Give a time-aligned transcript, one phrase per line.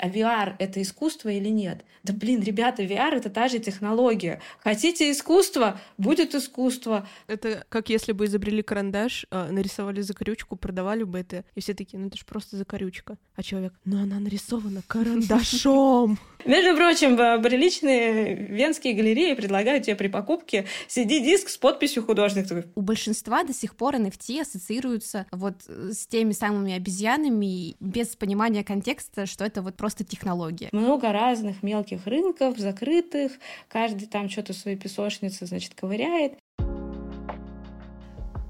[0.00, 1.84] А VR— это искусство или нет?
[2.02, 4.40] Да блин, ребята, VR— это та же технология.
[4.60, 5.80] Хотите искусство?
[5.96, 7.06] Будет искусство.
[7.26, 11.98] Это как если бы изобрели карандаш, а, нарисовали закорючку, продавали бы это, и все такие,
[11.98, 13.18] ну это же просто закорючка.
[13.34, 16.18] А человек, ну она нарисована карандашом.
[16.44, 22.64] Между прочим, приличные венские галереи предлагают тебе при покупке CD-диск с подписью художника.
[22.74, 29.26] У большинства до сих пор NFT ассоциируются вот с теми самыми обезьянами без понимания контекста,
[29.26, 30.68] что это вот просто технология.
[30.72, 33.32] Много разных мелких рынков, закрытых,
[33.68, 36.34] каждый там что-то свои песочницы, значит, ковыряет.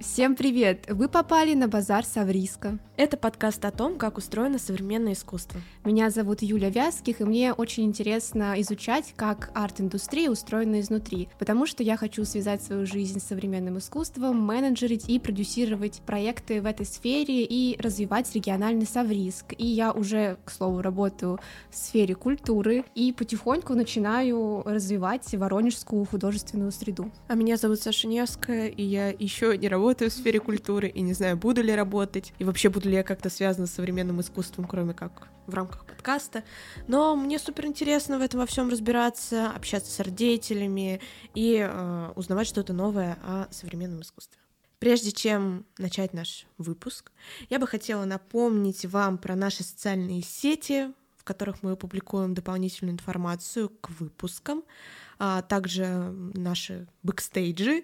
[0.01, 0.87] Всем привет!
[0.89, 2.79] Вы попали на базар Савриска.
[2.97, 5.61] Это подкаст о том, как устроено современное искусство.
[5.85, 11.83] Меня зовут Юля Вязких, и мне очень интересно изучать, как арт-индустрия устроена изнутри, потому что
[11.83, 17.45] я хочу связать свою жизнь с современным искусством, менеджерить и продюсировать проекты в этой сфере
[17.45, 19.53] и развивать региональный Савриск.
[19.59, 21.41] И я уже, к слову, работаю
[21.71, 27.11] в сфере культуры и потихоньку начинаю развивать воронежскую художественную среду.
[27.27, 31.01] А меня зовут Саша Невская, и я еще не работаю работаю в сфере культуры и
[31.01, 34.67] не знаю, буду ли работать, и вообще буду ли я как-то связана с современным искусством,
[34.67, 36.45] кроме как в рамках подкаста.
[36.89, 41.01] Но мне супер интересно в этом во всем разбираться, общаться с родителями
[41.35, 44.39] и э, узнавать что-то новое о современном искусстве.
[44.79, 47.11] Прежде чем начать наш выпуск,
[47.49, 50.93] я бы хотела напомнить вам про наши социальные сети,
[51.29, 54.63] которых мы публикуем дополнительную информацию к выпускам
[55.19, 55.85] а также
[56.35, 57.83] наши бэкстейджи,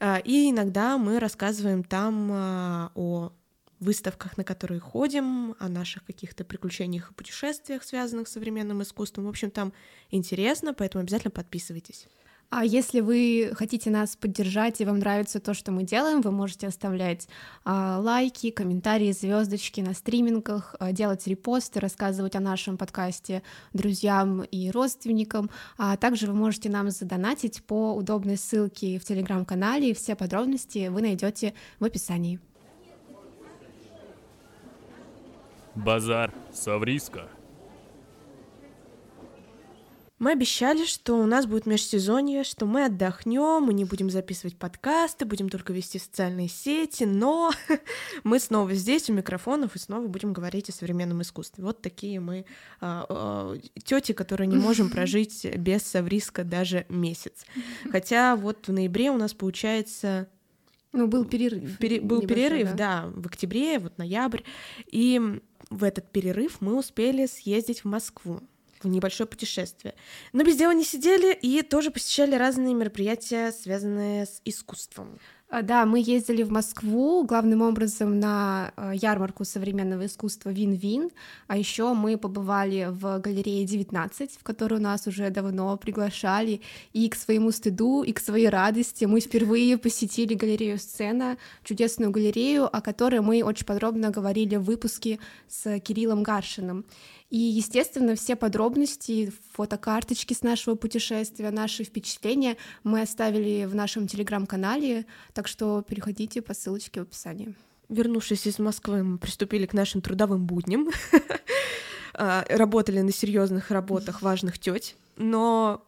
[0.00, 3.32] а, и иногда мы рассказываем там а, о
[3.80, 9.24] выставках, на которые ходим, о наших каких-то приключениях и путешествиях, связанных с современным искусством.
[9.24, 9.72] В общем, там
[10.10, 12.06] интересно, поэтому обязательно подписывайтесь.
[12.50, 16.66] А если вы хотите нас поддержать и вам нравится то, что мы делаем, вы можете
[16.66, 17.28] оставлять
[17.64, 23.42] а, лайки, комментарии, звездочки на стримингах, а, делать репосты, рассказывать о нашем подкасте
[23.72, 25.50] друзьям и родственникам.
[25.76, 29.94] А также вы можете нам задонатить по удобной ссылке в телеграм-канале.
[29.94, 32.38] Все подробности вы найдете в описании.
[35.74, 37.28] Базар Савриска.
[40.24, 45.26] Мы обещали, что у нас будет межсезонье, что мы отдохнем, мы не будем записывать подкасты,
[45.26, 47.52] будем только вести социальные сети, но
[48.24, 51.62] мы снова здесь у микрофонов и снова будем говорить о современном искусстве.
[51.62, 52.46] Вот такие мы
[52.80, 57.44] а, а, тети, которые не можем прожить без Савриска даже месяц.
[57.92, 60.26] Хотя вот в ноябре у нас получается
[60.92, 61.76] ну, был перерыв.
[61.76, 63.02] Пере, был перерыв, да.
[63.02, 64.40] да, в октябре, вот ноябрь.
[64.90, 65.20] И
[65.68, 68.40] в этот перерыв мы успели съездить в Москву
[68.84, 69.94] в небольшое путешествие.
[70.32, 75.18] Но без дела не сидели и тоже посещали разные мероприятия, связанные с искусством.
[75.54, 81.10] А, да, мы ездили в Москву главным образом на а, ярмарку современного искусства Вин-Вин,
[81.46, 86.60] а еще мы побывали в галерее 19, в которую нас уже давно приглашали,
[86.92, 92.64] и к своему стыду, и к своей радости мы впервые посетили галерею «Сцена», чудесную галерею,
[92.64, 96.84] о которой мы очень подробно говорили в выпуске с Кириллом Гаршиным.
[97.30, 105.06] И, естественно, все подробности, фотокарточки с нашего путешествия, наши впечатления мы оставили в нашем телеграм-канале,
[105.32, 107.54] так что переходите по ссылочке в описании.
[107.88, 110.88] Вернувшись из Москвы, мы приступили к нашим трудовым будням.
[112.16, 115.84] А, работали на серьезных работах важных теть, но,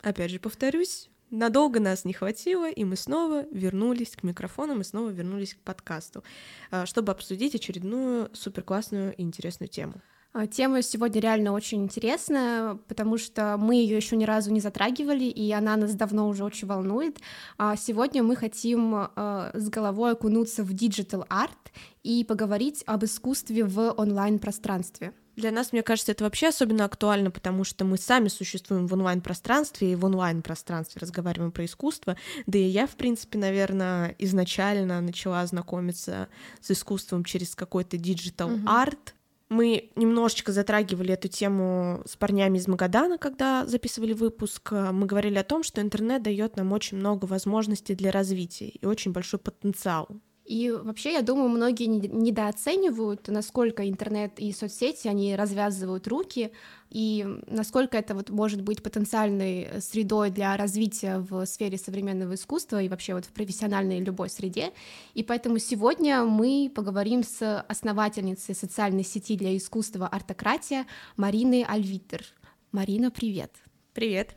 [0.00, 5.10] опять же, повторюсь, надолго нас не хватило, и мы снова вернулись к микрофонам и снова
[5.10, 6.22] вернулись к подкасту,
[6.70, 9.94] а, чтобы обсудить очередную суперклассную и интересную тему.
[10.38, 15.24] А, тема сегодня реально очень интересная, потому что мы ее еще ни разу не затрагивали,
[15.24, 17.20] и она нас давно уже очень волнует.
[17.56, 23.64] А сегодня мы хотим а, с головой окунуться в digital art и поговорить об искусстве
[23.64, 25.14] в онлайн-пространстве.
[25.36, 29.92] Для нас, мне кажется, это вообще особенно актуально, потому что мы сами существуем в онлайн-пространстве,
[29.92, 32.14] и в онлайн-пространстве разговариваем про искусство.
[32.46, 36.28] Да и я, в принципе, наверное, изначально начала знакомиться
[36.60, 39.14] с искусством через какой-то digital art,
[39.48, 44.72] мы немножечко затрагивали эту тему с парнями из Магадана, когда записывали выпуск.
[44.72, 49.12] Мы говорили о том, что интернет дает нам очень много возможностей для развития и очень
[49.12, 50.08] большой потенциал.
[50.46, 56.52] И вообще, я думаю, многие недооценивают, насколько интернет и соцсети, они развязывают руки,
[56.88, 62.88] и насколько это вот может быть потенциальной средой для развития в сфере современного искусства и
[62.88, 64.72] вообще вот в профессиональной любой среде.
[65.14, 72.24] И поэтому сегодня мы поговорим с основательницей социальной сети для искусства «Артократия» Мариной Альвитер.
[72.70, 73.50] Марина, привет!
[73.94, 74.36] Привет!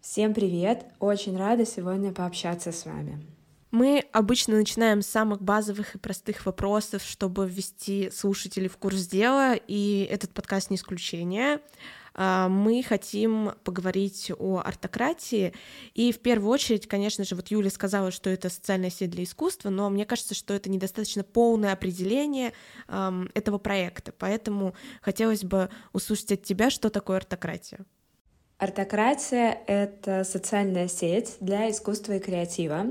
[0.00, 0.86] Всем привет!
[0.98, 3.37] Очень рада сегодня пообщаться с вами.
[3.70, 9.54] Мы обычно начинаем с самых базовых и простых вопросов, чтобы ввести слушателей в курс дела,
[9.54, 11.60] и этот подкаст не исключение.
[12.14, 15.52] А, мы хотим поговорить о артократии,
[15.92, 19.68] и в первую очередь, конечно же, вот Юля сказала, что это социальная сеть для искусства,
[19.68, 22.54] но мне кажется, что это недостаточно полное определение
[22.88, 27.80] этого проекта, поэтому хотелось бы услышать от тебя, что такое артократия.
[28.58, 32.86] Артократия— это социальная сеть для искусства и креатива.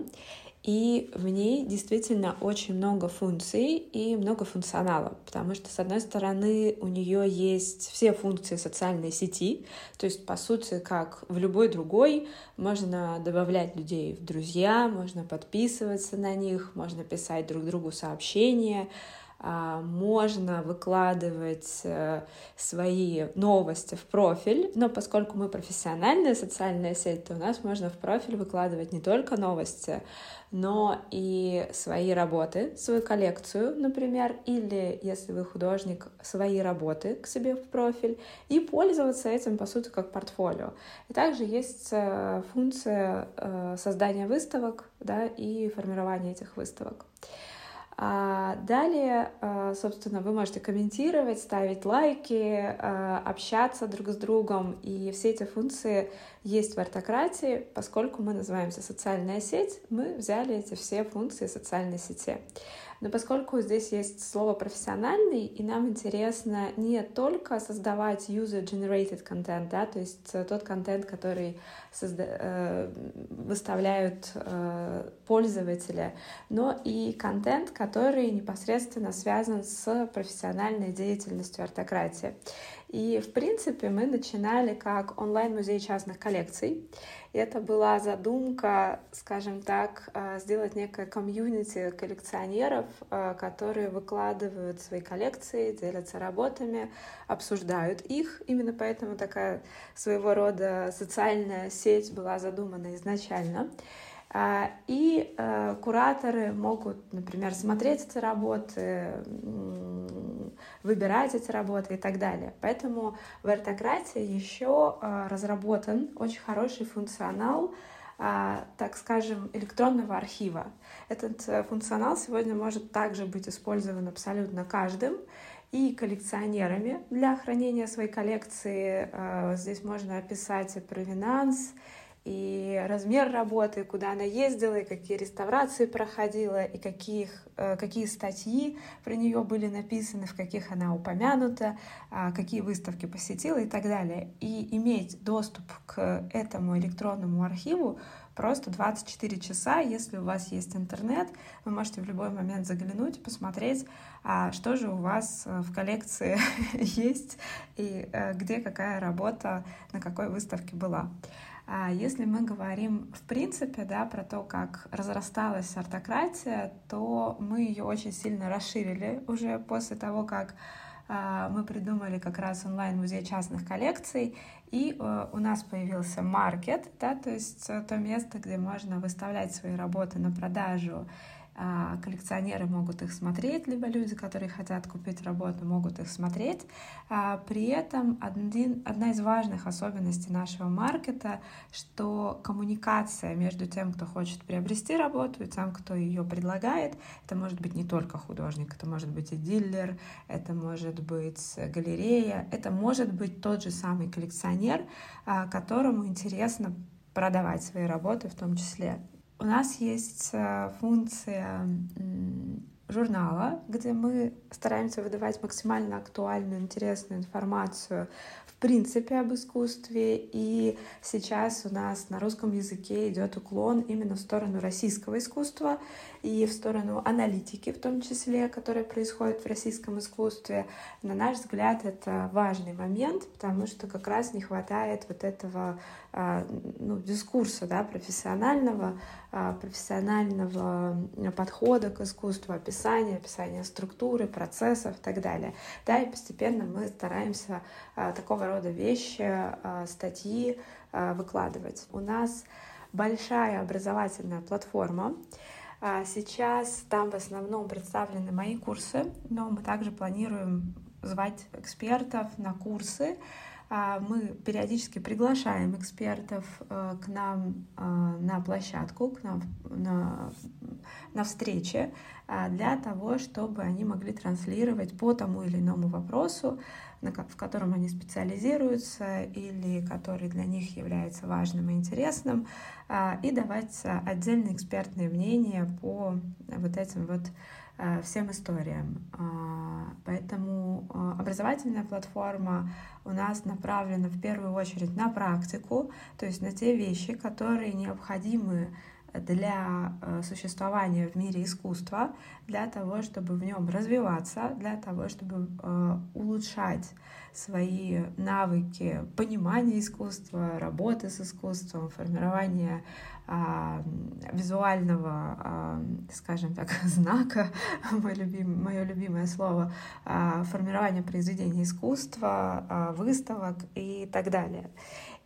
[0.68, 6.75] И в ней действительно очень много функций и много функционала, потому что, с одной стороны,
[6.81, 9.66] у нее есть все функции социальной сети,
[9.98, 12.28] то есть, по сути, как в любой другой,
[12.58, 18.90] можно добавлять людей в друзья, можно подписываться на них, можно писать друг другу сообщения,
[19.39, 22.22] можно выкладывать э,
[22.56, 27.98] свои новости в профиль, но поскольку мы профессиональная социальная сеть, то у нас можно в
[27.98, 30.01] профиль выкладывать не только новости,
[30.50, 37.56] но и свои работы, свою коллекцию, например, или, если вы художник, свои работы к себе
[37.56, 38.18] в профиль,
[38.50, 40.74] и пользоваться этим, по сути, как портфолио.
[41.10, 47.06] И также есть э, функция э, создания выставок да, и формирования этих выставок.
[48.00, 54.78] А далее, а, собственно, вы можете комментировать, ставить лайки, а, общаться друг с другом.
[54.84, 56.12] И все эти функции
[56.44, 57.66] есть в артократии.
[57.74, 62.38] Поскольку мы называемся социальная сеть, мы взяли эти все функции социальной сети.
[63.00, 69.86] Но поскольку здесь есть слово профессиональный, и нам интересно не только создавать user-generated контент, да,
[69.86, 71.60] то есть э, тот контент, который
[71.94, 72.92] созда- э,
[73.30, 76.14] выставляют э, пользователи,
[76.50, 82.34] но и контент, который непосредственно связан с профессиональной деятельностью артократии.
[82.89, 86.89] И, в принципе, мы начинали как онлайн-музей частных коллекций.
[87.34, 95.01] И это была задумка, скажем так, э, сделать некое комьюнити коллекционеров, э, которые выкладывают свои
[95.01, 96.89] коллекции, делятся работами,
[97.28, 98.42] обсуждают их.
[98.48, 99.62] Именно поэтому такая
[99.94, 103.69] своего рода социальная сеть была задумана изначально.
[104.30, 109.24] А, и э, кураторы могут, например, смотреть эти работы,
[110.84, 112.54] выбирать эти работы и так далее.
[112.60, 117.74] Поэтому в артократии еще э, разработан очень хороший функционал,
[118.20, 120.68] а, так скажем, электронного архива.
[121.08, 125.16] Этот э, функционал сегодня может также быть использован абсолютно каждым
[125.72, 129.10] и коллекционерами для хранения своей коллекции.
[129.56, 131.74] Здесь можно описать и провинанс,
[132.28, 138.78] и размер работы, куда она ездила, и какие реставрации проходила, и каких, э, какие статьи
[139.06, 141.78] про нее были написаны, в каких она упомянута,
[142.12, 144.34] а, какие выставки посетила и так далее.
[144.42, 147.98] И иметь доступ к этому электронному архиву
[148.36, 151.30] просто 24 часа, если у вас есть интернет,
[151.64, 153.86] вы можете в любой момент заглянуть, посмотреть,
[154.26, 156.38] а что же у вас э, в коллекции
[156.74, 157.38] есть
[157.78, 159.64] и э, где какая работа
[159.94, 161.10] на какой выставке была.
[161.69, 167.84] А если мы говорим в принципе да, про то, как разрасталась артократия, то мы ее
[167.84, 170.56] очень сильно расширили уже после того, как
[171.10, 174.38] а, мы придумали как раз онлайн-музей частных коллекций,
[174.72, 179.56] и э, у нас появился маркет, да, то есть э, то место, где можно выставлять
[179.56, 181.08] свои работы на продажу
[182.04, 186.62] коллекционеры могут их смотреть, либо люди, которые хотят купить работу, могут их смотреть.
[187.09, 191.40] А, при этом один, одна из важных особенностей нашего маркета,
[191.71, 196.95] что коммуникация между тем, кто хочет приобрести работу, и тем, кто ее предлагает,
[197.26, 199.97] это может быть не только художник, это может быть и дилер,
[200.28, 204.85] это может быть галерея, это может быть тот же самый коллекционер,
[205.26, 206.76] а, которому интересно
[207.16, 208.99] продавать свои работы в том числе.
[209.40, 211.68] У нас есть э, функция
[212.90, 218.08] журнала, где мы стараемся выдавать максимально актуальную, интересную информацию
[218.46, 220.18] в принципе об искусстве.
[220.18, 225.80] И сейчас у нас на русском языке идет уклон именно в сторону российского искусства
[226.28, 230.68] и в сторону аналитики, в том числе, которая происходит в российском искусстве.
[231.02, 235.80] На наш взгляд, это важный момент, потому что как раз не хватает вот этого
[236.12, 236.46] а,
[236.80, 239.00] ну, дискурса да, профессионального,
[239.31, 240.98] а, профессионального
[241.31, 245.54] подхода к искусству, описания, описания структуры, процессов и так далее.
[245.86, 247.62] Да, и постепенно мы стараемся
[247.96, 249.34] а, такого рода вещи,
[249.88, 250.60] статьи
[250.92, 251.88] выкладывать.
[251.94, 252.44] У нас
[252.92, 255.16] большая образовательная платформа.
[255.80, 263.18] Сейчас там в основном представлены мои курсы, но мы также планируем звать экспертов на курсы,
[263.69, 270.31] а, мы периодически приглашаем экспертов э, к нам э, на площадку, к нам на,
[271.14, 271.94] на встречи
[272.28, 276.60] а, для того, чтобы они могли транслировать по тому или иному вопросу,
[277.01, 282.47] в котором они специализируются или который для них является важным и интересным,
[282.89, 287.21] а, и давать отдельные экспертные мнения по вот этим вот
[287.80, 289.07] Э, всем историям.
[289.13, 290.87] А, поэтому
[291.19, 292.71] образовательная платформа
[293.06, 298.75] у нас направлена в первую очередь на практику, то есть на те вещи, которые необходимы
[299.19, 302.12] для э, существования в мире искусства,
[302.47, 305.47] для того, чтобы в нем развиваться, для того, чтобы
[306.14, 306.94] улучшать
[307.33, 312.83] свои навыки понимания искусства, работы с искусством, формирования
[313.28, 313.83] а,
[314.31, 315.81] визуального, а,
[316.12, 317.50] скажем так, знака,
[317.92, 319.71] мое, любим, мое любимое слово,
[320.06, 324.69] а, формирование произведений искусства, выставок и так далее.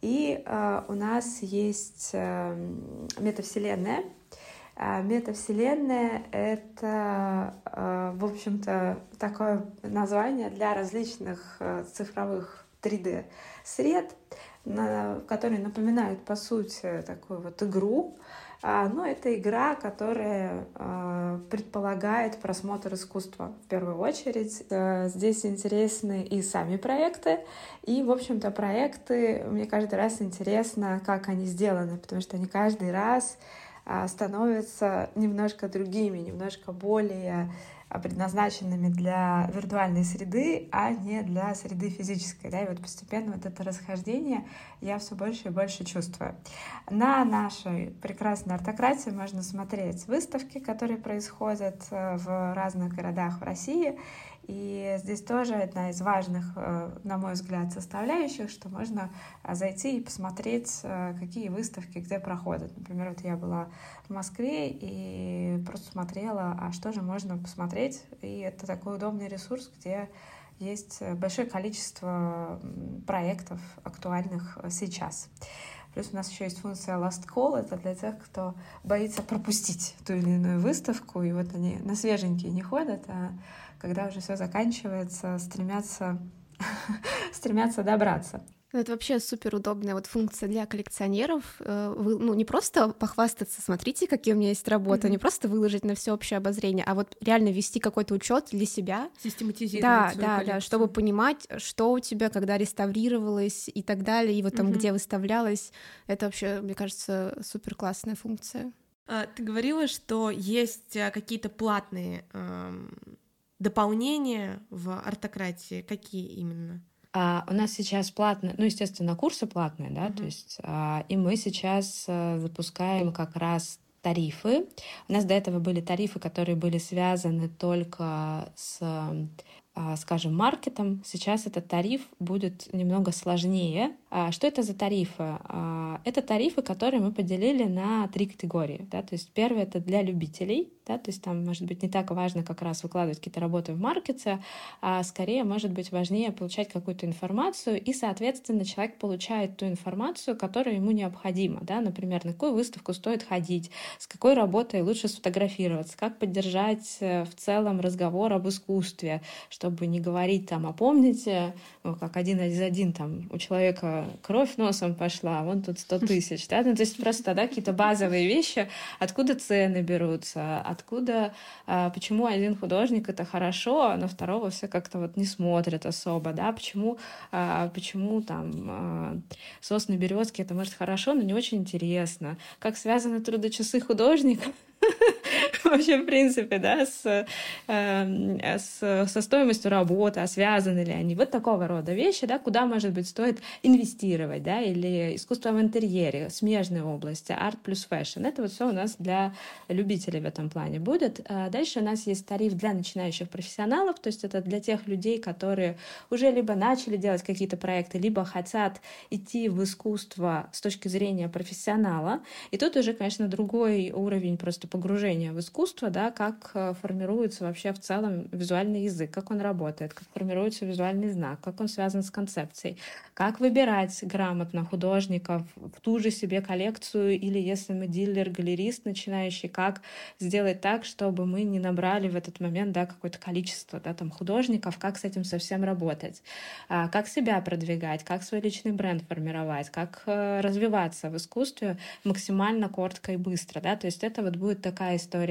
[0.01, 2.55] И а, у нас есть а,
[3.19, 4.03] метавселенная.
[4.75, 14.15] А, метавселенная— это, а, в общем-то, такое название для различных а, цифровых 3D-сред,
[15.27, 18.21] которые напоминают, по сути, такую вот игру, а,
[18.63, 24.63] но это игра, которая а, предполагает просмотр искусства в первую очередь.
[24.69, 27.39] Э, здесь интересны и сами проекты,
[27.83, 32.91] и, в общем-то, проекты, мне каждый раз интересно, как они сделаны, потому что они каждый
[32.91, 33.37] раз
[33.85, 37.49] а, становятся немножко другими, немножко более а,
[37.99, 42.49] предназначенными для виртуальной среды, а не для среды физической.
[42.49, 42.61] Да?
[42.61, 44.45] И вот постепенно вот это расхождение
[44.81, 46.35] я все больше и больше чувствую.
[46.89, 53.97] На нашей прекрасной артократии можно смотреть выставки, которые происходят э, в разных городах в России,
[54.51, 59.09] и здесь тоже одна из важных, э, на мой взгляд, составляющих, что можно
[59.43, 62.75] э, зайти и посмотреть, э, какие выставки где проходят.
[62.77, 63.69] Например, вот я была
[64.09, 68.03] в Москве и просто смотрела, а что же можно посмотреть.
[68.21, 70.09] И это такой удобный ресурс, где
[70.59, 72.59] есть большое количество
[73.07, 75.29] проектов актуальных сейчас.
[75.93, 78.53] Плюс у нас еще есть функция Last Call, это для тех, кто
[78.83, 83.31] боится пропустить ту или иную выставку, и вот они на свеженькие не ходят, а
[83.81, 86.19] когда уже все заканчивается, стремятся,
[87.33, 88.43] стремятся добраться.
[88.73, 91.43] Ну, это вообще супер удобная вот функция для коллекционеров.
[91.59, 95.11] Э, вы, ну, не просто похвастаться, смотрите, какие у меня есть работы, mm-hmm.
[95.11, 99.09] не просто выложить на всеобщее обозрение, а вот реально вести какой-то учет для себя.
[99.21, 99.81] Систематизировать.
[99.81, 100.55] Да, да, коллекцию.
[100.55, 104.77] да, чтобы понимать, что у тебя, когда реставрировалось и так далее, и вот там, mm-hmm.
[104.77, 105.73] где выставлялось.
[106.07, 108.71] Это вообще, мне кажется, супер классная функция.
[109.05, 112.97] А, ты говорила, что есть а, какие-то платные эм,
[113.61, 115.81] дополнения в артократии?
[115.81, 116.81] Какие именно?
[117.13, 120.17] А, у нас сейчас платные, ну, естественно, курсы платные, да, mm-hmm.
[120.17, 124.65] то есть, а, и мы сейчас а, запускаем как раз тарифы.
[125.07, 128.79] У нас до этого были тарифы, которые были связаны только с
[129.73, 133.95] а, скажем, маркетом, сейчас этот тариф будет немного сложнее.
[134.13, 135.13] А, что это за тарифы?
[135.19, 138.85] А, это тарифы, которые мы поделили на три категории.
[138.91, 139.01] Да?
[139.01, 140.97] То есть первое— это для любителей, да?
[140.97, 144.43] то есть там, может быть, не так важно как раз выкладывать какие-то работы в маркете,
[144.81, 150.75] а скорее, может быть, важнее получать какую-то информацию, и, соответственно, человек получает ту информацию, которая
[150.75, 151.61] ему необходима.
[151.61, 151.79] Да?
[151.79, 157.33] Например, на какую выставку стоит ходить, с какой работой лучше сфотографироваться, как поддержать э, в
[157.35, 161.53] целом разговор об искусстве, чтобы не говорить там, а помните,
[161.85, 165.99] ну, как один из один там у человека кровь носом пошла, а вон тут 100
[165.99, 171.33] тысяч, да, ну, то есть просто, да, какие-то базовые вещи, откуда цены берутся, откуда,
[171.67, 176.33] а, почему один художник это хорошо, а на второго все как-то вот не смотрят особо,
[176.33, 176.97] да, почему,
[177.31, 179.23] а, почему там
[179.61, 184.51] сосны березки это может хорошо, но не очень интересно, как связаны трудочасы художника
[185.63, 187.25] вообще, в принципе, да, с,
[187.67, 191.15] э, с, со стоимостью работы, а связаны ли они.
[191.15, 196.29] Вот такого рода вещи, да, куда, может быть, стоит инвестировать, да, или искусство в интерьере,
[196.29, 198.25] смежные области, арт плюс fashion.
[198.25, 199.33] Это вот все у нас для
[199.67, 201.21] любителей в этом плане будет.
[201.27, 205.19] А дальше у нас есть тариф для начинающих профессионалов, то есть это для тех людей,
[205.19, 205.77] которые
[206.09, 212.21] уже либо начали делать какие-то проекты, либо хотят идти в искусство с точки зрения профессионала.
[212.51, 217.73] И тут уже, конечно, другой уровень просто погружения в искусства, да, как э, формируется вообще
[217.73, 222.09] в целом визуальный язык, как он работает, как формируется визуальный знак, как он связан с
[222.09, 222.77] концепцией,
[223.13, 229.81] как выбирать грамотно художников в ту же себе коллекцию, или если мы дилер-галерист начинающий, как
[230.19, 234.77] сделать так, чтобы мы не набрали в этот момент да, какое-то количество да, там, художников,
[234.77, 236.23] как с этим совсем работать,
[236.69, 242.69] а, как себя продвигать, как свой личный бренд формировать, как э, развиваться в искусстве максимально
[242.69, 243.61] коротко и быстро.
[243.61, 243.75] Да?
[243.75, 245.30] То есть это вот будет такая история.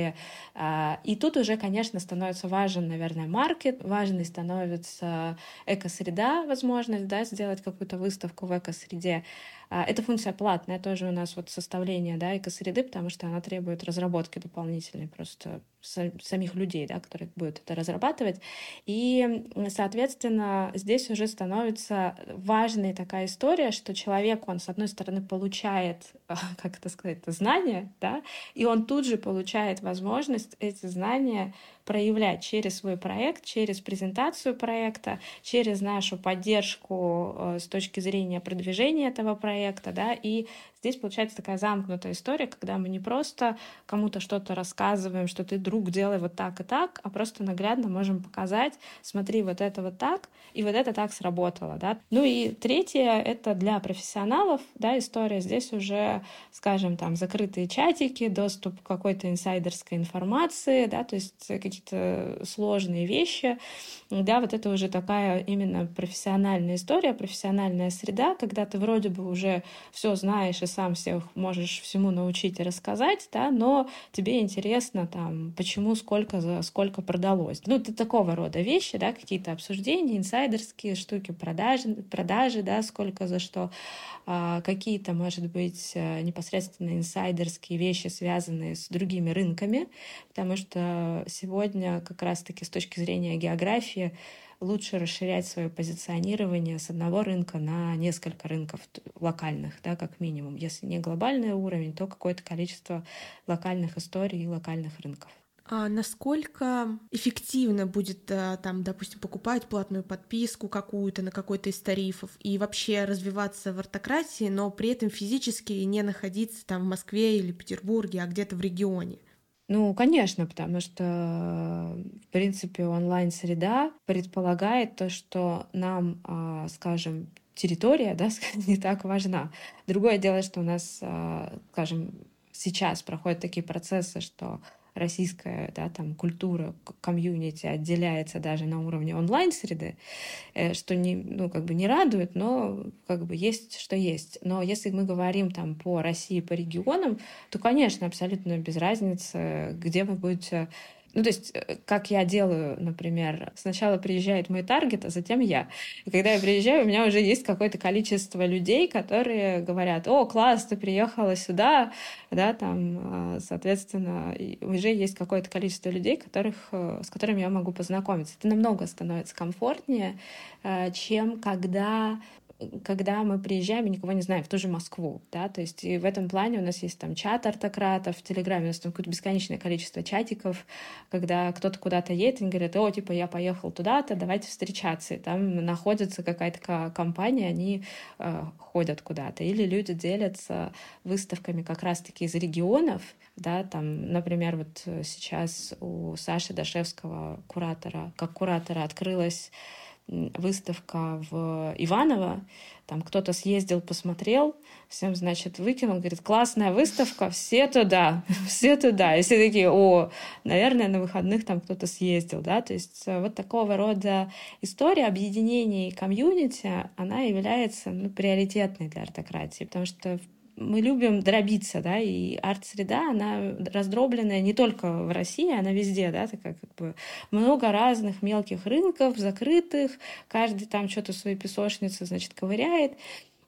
[0.54, 7.62] А, и тут уже, конечно, становится важен, наверное, маркет, важной становится экосреда, возможность да, сделать
[7.62, 9.25] какую-то выставку в экосреде.
[9.71, 13.85] А, эта функция платная тоже у нас вот составление да, экосреды, потому что она требует
[13.85, 18.41] разработки дополнительной просто самих людей, да, которые будут это разрабатывать.
[18.85, 26.12] И, соответственно, здесь уже становится важной такая история, что человек, он, с одной стороны, получает,
[26.59, 28.23] как это сказать, знания, да,
[28.55, 35.21] и он тут же получает возможность эти знания проявлять через свой проект, через презентацию проекта,
[35.43, 40.47] через нашу поддержку э, с точки зрения продвижения этого проекта, да, и
[40.81, 45.91] Здесь получается такая замкнутая история, когда мы не просто кому-то что-то рассказываем, что ты, друг,
[45.91, 50.31] делай вот так и так, а просто наглядно можем показать, смотри, вот это вот так,
[50.55, 51.99] и вот это так сработало, да.
[52.11, 55.41] Ну и третье— это для профессионалов, да, история.
[55.41, 62.41] Здесь уже, скажем, там, закрытые чатики, доступ к какой-то инсайдерской информации, да, то есть какие-то
[62.45, 63.59] сложные вещи,
[64.09, 69.63] да, вот это уже такая именно профессиональная история, профессиональная среда, когда ты вроде бы уже
[69.93, 75.53] все знаешь и сам всех можешь всему научить и рассказать, да, но тебе интересно там,
[75.57, 77.62] почему, сколько за сколько продалось.
[77.67, 83.39] Ну, это такого рода вещи, да, какие-то обсуждения, инсайдерские штуки, продажи, продажи, да, сколько за
[83.39, 83.71] что,
[84.27, 89.89] а, какие-то, может быть, э, непосредственно инсайдерские вещи, связанные с другими рынками,
[90.29, 94.12] потому что сегодня как раз-таки с точки зрения географии
[94.61, 98.81] лучше расширять свое позиционирование с одного рынка на несколько рынков
[99.19, 100.57] локальных, да, как минимум.
[100.57, 103.05] Если не глобальный уровень, то какое-то количество
[103.47, 105.31] локальных историй и локальных рынков.
[105.73, 112.31] А насколько эффективно будет э, там, допустим, покупать платную подписку какую-то на какой-то из тарифов
[112.40, 117.52] и вообще развиваться в артократии, но при этом физически не находиться там в Москве или
[117.52, 119.21] Петербурге, а где-то в регионе?
[119.73, 128.31] Ну, конечно, потому что, в принципе, онлайн-среда предполагает то, что нам, а, скажем, территория, да,
[128.67, 129.53] не так важна.
[129.87, 132.11] Другое дело, что у нас, а, скажем,
[132.51, 134.61] сейчас проходят такие процессы, что
[134.94, 139.96] российская да, там, культура, комьюнити отделяется даже на уровне онлайн-среды,
[140.55, 144.38] э, что не, ну, как бы не радует, но как бы есть, что есть.
[144.42, 147.18] Но если мы говорим там по России, по регионам,
[147.50, 150.68] то, конечно, абсолютно без разницы, где вы будете
[151.14, 155.68] ну, то есть, э, как я делаю, например, сначала приезжает мой таргет, а затем я.
[156.05, 160.66] И когда я приезжаю, у меня уже есть какое-то количество людей, которые говорят, о, класс,
[160.66, 161.92] ты приехала сюда,
[162.31, 167.73] да, там, а, соответственно, уже есть какое-то количество людей, которых, э, с которыми я могу
[167.73, 168.35] познакомиться.
[168.38, 170.18] Это намного становится комфортнее,
[170.62, 172.20] э, чем когда
[172.85, 175.99] когда мы приезжаем и никого не знаем, в ту же Москву, да, то есть и
[175.99, 179.11] в этом плане у нас есть там чат артократов, в Телеграме у нас там какое-то
[179.11, 180.66] бесконечное количество чатиков,
[181.11, 185.64] когда кто-то куда-то едет, и говорят, о, типа, я поехал туда-то, давайте встречаться, и там
[185.64, 187.85] находится какая-то компания, они
[188.18, 190.73] э, ходят куда-то, или люди делятся
[191.05, 193.03] выставками как раз-таки из регионов,
[193.37, 199.51] да, там, например, вот сейчас у Саши Дашевского, куратора, как куратора открылась
[200.11, 202.40] выставка в Иваново,
[202.87, 204.57] там кто-то съездил, посмотрел,
[204.88, 209.16] всем, значит, выкинул, говорит, классная выставка, все туда, все туда.
[209.16, 210.11] И все такие, о,
[210.42, 215.88] наверное, на выходных там кто-то съездил, да, то есть э, вот такого рода история объединения
[215.88, 220.18] и комьюнити, она является ну, приоритетной для артократии, потому что
[220.61, 226.27] мы любим дробиться, да, и арт-среда, она раздробленная не только в России, она везде, да,
[226.27, 226.94] такая как бы
[227.31, 229.92] много разных мелких рынков, закрытых,
[230.29, 232.92] каждый там что-то свои песочницы, значит, ковыряет,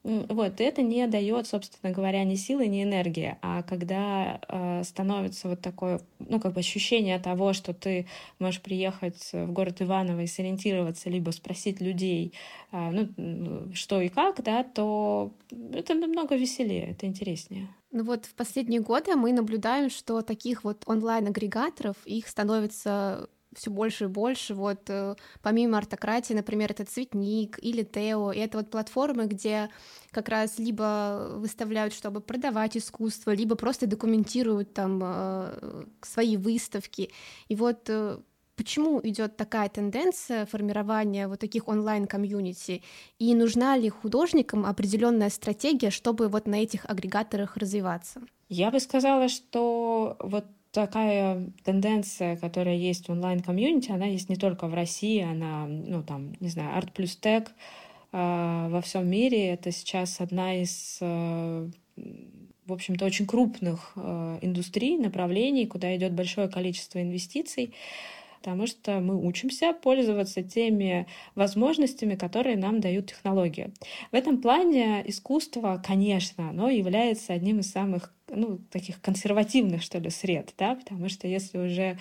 [0.04, 3.36] вот, это не дает, собственно говоря, ни силы, ни энергии.
[3.40, 8.06] А когда э, становится вот такое, ну, как бы ощущение того, что ты
[8.40, 12.32] можешь приехать в город Иваново и сориентироваться, либо спросить людей,
[12.72, 15.32] э, ну, что и как, да, то
[15.72, 17.68] это намного веселее, это интереснее.
[17.92, 24.04] Ну вот в последние годы мы наблюдаем, что таких вот онлайн-агрегаторов, их становится все больше
[24.04, 24.54] и больше.
[24.54, 29.68] Вот э, помимо артократии, например, это Цветник или Тео, и это вот платформы, где
[30.10, 37.10] как раз либо выставляют, чтобы продавать искусство, либо просто документируют там э, свои выставки.
[37.48, 38.18] И вот э,
[38.56, 42.82] почему идет такая тенденция формирования вот таких онлайн-комьюнити,
[43.18, 48.22] и нужна ли художникам определенная стратегия, чтобы вот на этих агрегаторах развиваться?
[48.48, 54.66] Я бы сказала, что вот такая тенденция, которая есть в онлайн-комьюнити, она есть не только
[54.66, 57.40] в России, она, ну, там, не знаю, Art плюс э,
[58.10, 59.48] во всем мире.
[59.50, 61.70] Это сейчас одна из, э,
[62.66, 67.74] в общем-то, очень крупных э, индустрий, направлений, куда идет большое количество инвестиций
[68.42, 71.06] потому что мы учимся пользоваться теми
[71.36, 73.72] возможностями, которые нам дают технологии.
[74.10, 80.10] В этом плане искусство, конечно, оно является одним из самых ну, таких консервативных, что ли,
[80.10, 81.98] сред, да, потому что если уже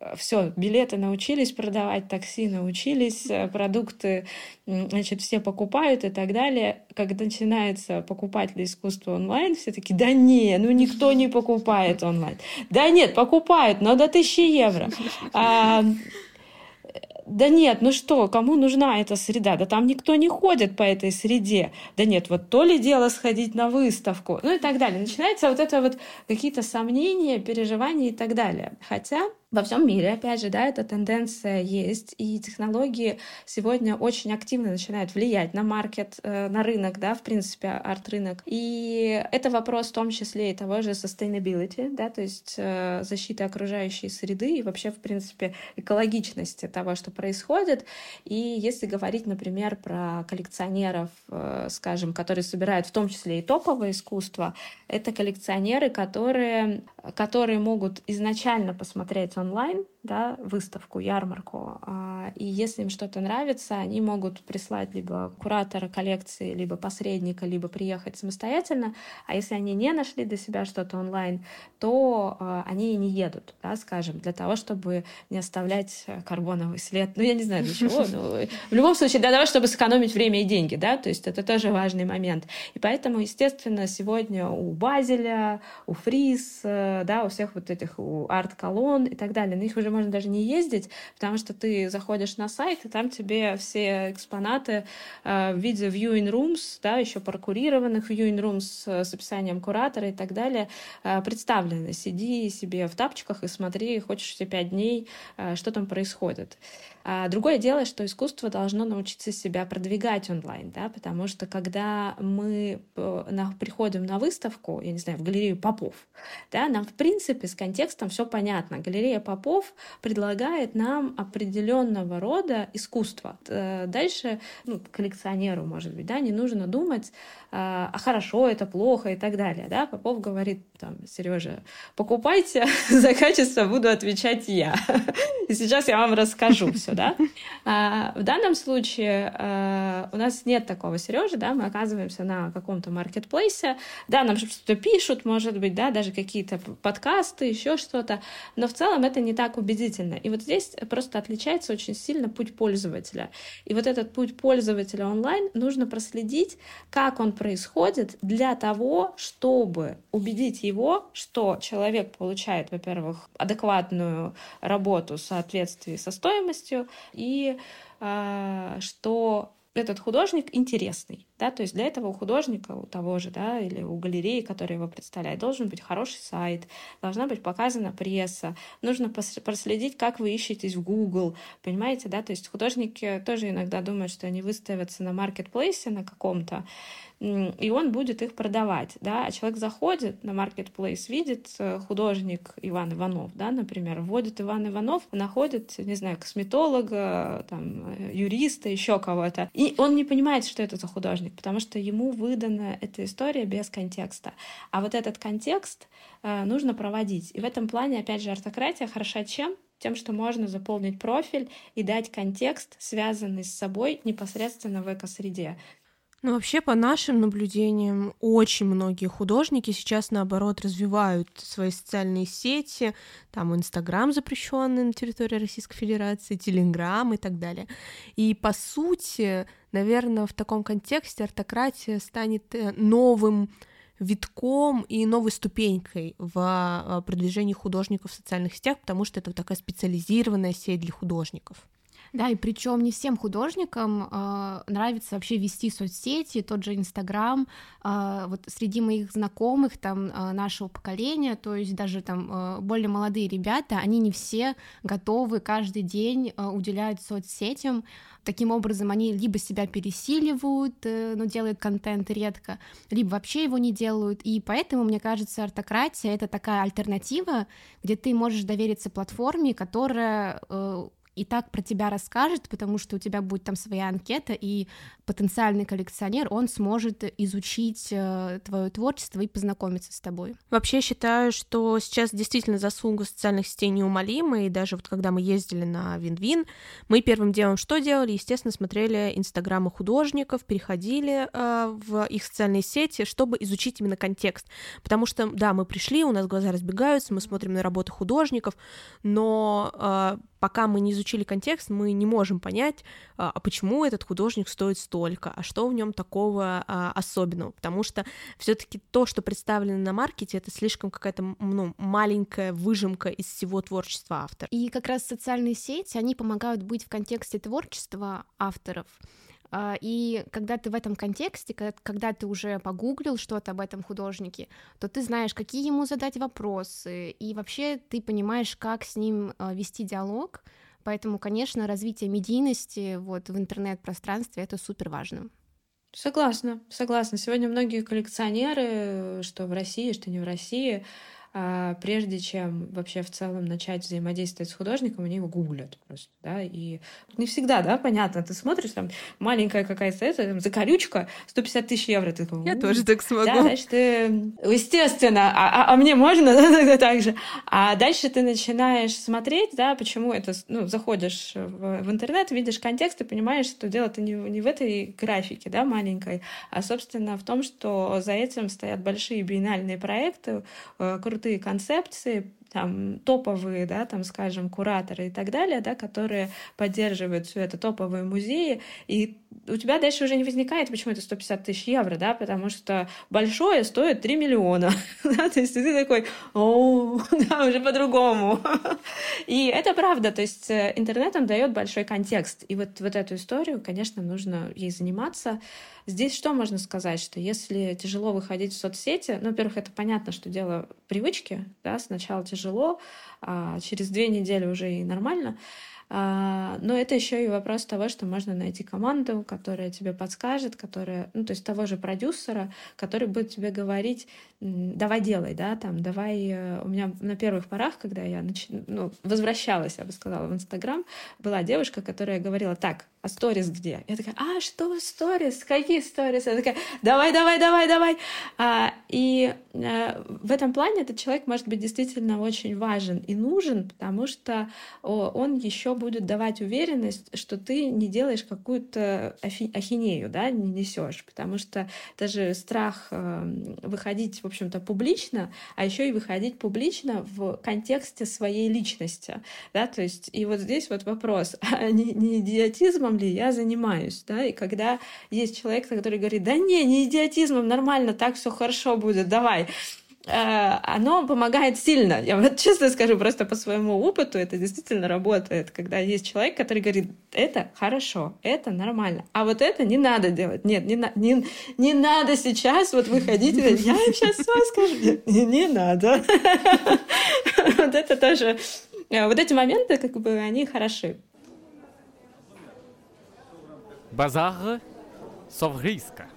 [0.00, 4.26] э, все, билеты научились продавать, такси научились, э, продукты,
[4.66, 6.82] значит, все покупают и так далее.
[6.94, 12.38] Когда начинается покупатель искусства онлайн, все таки да не, ну никто не покупает онлайн.
[12.70, 14.90] Да нет, покупают, но до тысячи евро.
[15.32, 15.84] А,
[17.26, 19.56] да нет, ну что, кому нужна эта среда?
[19.56, 21.72] Да там никто не ходит по этой среде.
[21.96, 25.00] Да нет, вот то ли дело сходить на выставку, ну и так далее.
[25.00, 25.96] Начинается вот это вот
[26.28, 28.74] какие-то сомнения, переживания и так далее.
[28.86, 29.22] Хотя
[29.54, 35.14] во всем мире, опять же, да, эта тенденция есть, и технологии сегодня очень активно начинают
[35.14, 38.42] влиять на маркет, э, на рынок, да, в принципе, арт-рынок.
[38.46, 43.44] И это вопрос в том числе и того же sustainability, да, то есть э, защиты
[43.44, 47.84] окружающей среды и вообще, в принципе, экологичности того, что происходит.
[48.24, 53.92] И если говорить, например, про коллекционеров, э, скажем, которые собирают в том числе и топовое
[53.92, 54.54] искусство,
[54.88, 56.82] это коллекционеры, которые,
[57.14, 61.78] которые могут изначально посмотреть онлайн, да, выставку, ярмарку.
[61.82, 67.68] А, и если им что-то нравится, они могут прислать либо куратора коллекции, либо посредника, либо
[67.68, 68.94] приехать самостоятельно.
[69.26, 71.42] А если они не нашли для себя что-то онлайн,
[71.78, 77.16] то а, они и не едут, да, скажем, для того, чтобы не оставлять карбоновый след.
[77.16, 80.42] Ну, я не знаю для чего, но в любом случае для того, чтобы сэкономить время
[80.42, 82.46] и деньги, да, то есть это тоже важный момент.
[82.74, 88.26] И поэтому, естественно, сегодня у Базеля, у Фриз, э, да, у всех вот этих, у
[88.28, 89.56] арт-колонн и так далее.
[89.56, 93.10] На них уже можно даже не ездить, потому что ты заходишь на сайт, и там
[93.10, 94.84] тебе все экспонаты
[95.24, 100.32] э, в виде viewing rooms, да, еще прокурированных viewing rooms с описанием куратора и так
[100.32, 100.68] далее
[101.02, 101.92] э, представлены.
[101.92, 106.58] Сиди себе в тапчиках и смотри, хочешь все пять дней, э, что там происходит.
[107.06, 112.80] А другое дело, что искусство должно научиться себя продвигать онлайн, да, потому что когда мы
[112.96, 115.94] э, приходим на выставку, я не знаю, в галерею Попов,
[116.50, 118.78] да, нам в принципе с контекстом все понятно.
[118.78, 123.38] Галерея Попов предлагает нам определенного рода искусство.
[123.48, 127.12] Э, дальше ну, коллекционеру, может быть, да, не нужно думать,
[127.56, 129.86] а, а хорошо, это плохо и так далее, да.
[129.86, 131.62] Попов говорит, там, Сережа,
[131.96, 134.74] покупайте, за качество буду отвечать я.
[135.48, 137.16] И сейчас я вам расскажу все да.
[137.66, 142.90] А, в данном случае а, у нас нет такого Сережи, да, мы оказываемся на каком-то
[142.90, 148.20] маркетплейсе, да, нам что-то пишут, может быть, да, даже какие-то подкасты, еще что-то,
[148.56, 150.14] но в целом это не так убедительно.
[150.14, 153.30] И вот здесь просто отличается очень сильно путь пользователя.
[153.64, 156.58] И вот этот путь пользователя онлайн нужно проследить,
[156.90, 165.20] как он происходит для того, чтобы убедить его, что человек получает, во-первых, адекватную работу в
[165.20, 167.58] соответствии со стоимостью, и
[168.00, 173.30] э, что этот художник интересный, да, то есть для этого у художника, у того же,
[173.30, 176.68] да, или у галереи, которая его представляет, должен быть хороший сайт,
[177.02, 182.48] должна быть показана пресса, нужно проследить, как вы ищетесь в Google, понимаете, да, то есть
[182.48, 186.64] художники тоже иногда думают, что они выставятся на маркетплейсе на каком-то,
[187.20, 192.92] и он будет их продавать, да, а человек заходит на маркетплейс, видит э, художник Иван
[192.92, 199.48] Иванов, да, например, вводит Иван Иванов, находит, не знаю, косметолога, там, э, юриста, еще кого-то,
[199.54, 203.70] и он не понимает, что это за художник, потому что ему выдана эта история без
[203.70, 204.32] контекста,
[204.70, 205.88] а вот этот контекст
[206.22, 209.54] э, нужно проводить, и в этом плане, опять же, артократия хороша чем?
[209.78, 215.58] тем, что можно заполнить профиль и дать контекст, связанный с собой непосредственно в экосреде.
[216.24, 222.94] Ну, вообще, по нашим наблюдениям, очень многие художники сейчас, наоборот, развивают свои социальные сети,
[223.30, 227.68] там Инстаграм запрещенный на территории Российской Федерации, Телеграм и так далее.
[228.16, 233.50] И, по сути, наверное, в таком контексте артократия станет э, новым
[233.98, 239.58] витком и новой ступенькой в а, продвижении художников в социальных сетях, потому что это такая
[239.58, 241.68] специализированная сеть для художников.
[242.14, 247.48] Да, и причем не всем художникам э, нравится вообще вести соцсети, тот же Инстаграм.
[247.82, 252.86] Э, вот среди моих знакомых там э, нашего поколения, то есть даже там э, более
[252.86, 257.82] молодые ребята, они не все готовы каждый день э, уделять соцсетям.
[258.22, 263.72] Таким образом, они либо себя пересиливают, э, но делают контент редко, либо вообще его не
[263.72, 264.20] делают.
[264.22, 267.48] И поэтому, мне кажется, артократия— это такая альтернатива,
[267.82, 272.98] где ты можешь довериться платформе, которая э, и так про тебя расскажет, потому что у
[272.98, 274.66] тебя будет там своя анкета, и
[275.04, 280.34] потенциальный коллекционер, он сможет изучить э, твое творчество и познакомиться с тобой.
[280.50, 285.64] Вообще считаю, что сейчас действительно заслуга социальных сетей неумолима, и даже вот когда мы ездили
[285.64, 286.46] на Вин-Вин,
[286.88, 288.12] мы первым делом что делали?
[288.12, 294.46] Естественно, смотрели инстаграмы художников, переходили э, в их социальные сети, чтобы изучить именно контекст.
[294.82, 298.56] Потому что, да, мы пришли, у нас глаза разбегаются, мы смотрим на работы художников,
[299.02, 302.84] но э, пока мы не изучили контекст, мы не можем понять,
[303.16, 307.82] а, а почему этот художник стоит столько, а что в нем такого а, особенного, потому
[307.82, 308.04] что
[308.38, 314.22] все-таки то, что представлено на маркете, это слишком какая-то ну, маленькая выжимка из всего творчества
[314.24, 314.48] автора.
[314.50, 318.86] И как раз социальные сети, они помогают быть в контексте творчества авторов.
[319.56, 324.48] А, и когда ты в этом контексте, когда ты уже погуглил что-то об этом художнике,
[324.80, 329.54] то ты знаешь, какие ему задать вопросы, и вообще ты понимаешь, как с ним а,
[329.54, 330.42] вести диалог.
[330.84, 335.30] Поэтому, конечно, развитие медийности вот в интернет-пространстве это супер важно.
[335.92, 337.18] Согласна, согласна.
[337.18, 340.84] Сегодня многие коллекционеры, что в России, что не в России,
[341.80, 346.78] прежде чем вообще в целом начать взаимодействовать с художником, они его гуглят просто, да, и
[347.16, 352.12] не всегда, да, понятно, ты смотришь, там, маленькая какая-то это, там, закорючка, 150 тысяч евро,
[352.12, 353.24] ты такой, Я тоже так смогу.
[353.24, 354.04] Да, значит, ты,
[354.44, 357.16] естественно, а, а, а мне можно, да, тогда так же,
[357.46, 363.00] а дальше ты начинаешь смотреть, да, почему это, ну, заходишь в, в интернет, видишь контекст
[363.00, 367.42] и понимаешь, что дело-то не, не в этой графике, да, маленькой, а, собственно, в том,
[367.42, 370.44] что за этим стоят большие биеннальные проекты,
[370.78, 377.26] э, крутые концепции, там топовые, да, там, скажем, кураторы и так далее, да, которые поддерживают
[377.26, 381.64] все это, топовые музеи, и у тебя дальше уже не возникает, почему это 150 тысяч
[381.64, 384.72] евро, да, потому что большое стоит 3 миллиона,
[385.04, 388.40] да, то есть ты такой, о, да, уже по-другому.
[389.26, 393.16] И это правда, то есть э, интернет, он дает большой контекст, и вот, вот эту
[393.16, 395.40] историю, конечно, нужно ей заниматься.
[395.86, 400.30] Здесь что можно сказать, что если тяжело выходить в соцсети, ну, во-первых, это понятно, что
[400.30, 402.43] дело привычки, да, сначала тяжело,
[403.20, 405.38] а через две недели уже и нормально,
[405.94, 411.24] но это еще и вопрос того, что можно найти команду, которая тебе подскажет, которая, ну,
[411.24, 414.08] то есть того же продюсера, который будет тебе говорить,
[414.44, 416.28] давай делай, да, там, давай...
[416.28, 418.46] Э, у меня на первых порах, когда я нач...
[418.48, 420.84] ну, возвращалась, я бы сказала, в Инстаграм,
[421.18, 423.84] была девушка, которая говорила, так, а сторис где?
[423.88, 425.44] Я такая, а что сторис?
[425.44, 426.26] Какие сторис?
[426.26, 427.96] Я такая, давай, давай, давай, давай.
[428.38, 433.68] А, и а, в этом плане этот человек может быть действительно очень важен и нужен,
[433.68, 434.48] потому что
[434.82, 441.36] он еще будет давать уверенность, что ты не делаешь какую-то ахинею, да, не несешь, потому
[441.36, 441.68] что
[441.98, 443.22] даже страх э,
[443.62, 449.20] выходить, в общем-то, публично, а еще и выходить публично в контексте своей личности,
[449.52, 454.04] да, то есть и вот здесь вот вопрос, а не, не идиотизмом ли я занимаюсь,
[454.08, 454.78] да, и когда
[455.10, 459.48] есть человек, который говорит, да не, не идиотизмом, нормально, так все хорошо будет, давай,
[460.06, 462.00] оно помогает сильно.
[462.02, 466.60] Я вот честно скажу, просто по своему опыту это действительно работает, когда есть человек, который
[466.60, 470.44] говорит, это хорошо, это нормально, а вот это не надо делать.
[470.44, 471.24] Нет, не, на, не,
[471.56, 474.74] не надо сейчас вот выходить, я им сейчас все скажу.
[474.76, 476.02] Нет, не, не надо.
[477.56, 478.38] Вот это тоже...
[478.90, 480.96] Э, вот эти моменты, как бы, они хороши.
[483.90, 484.60] Базар
[485.28, 486.08] Совриска.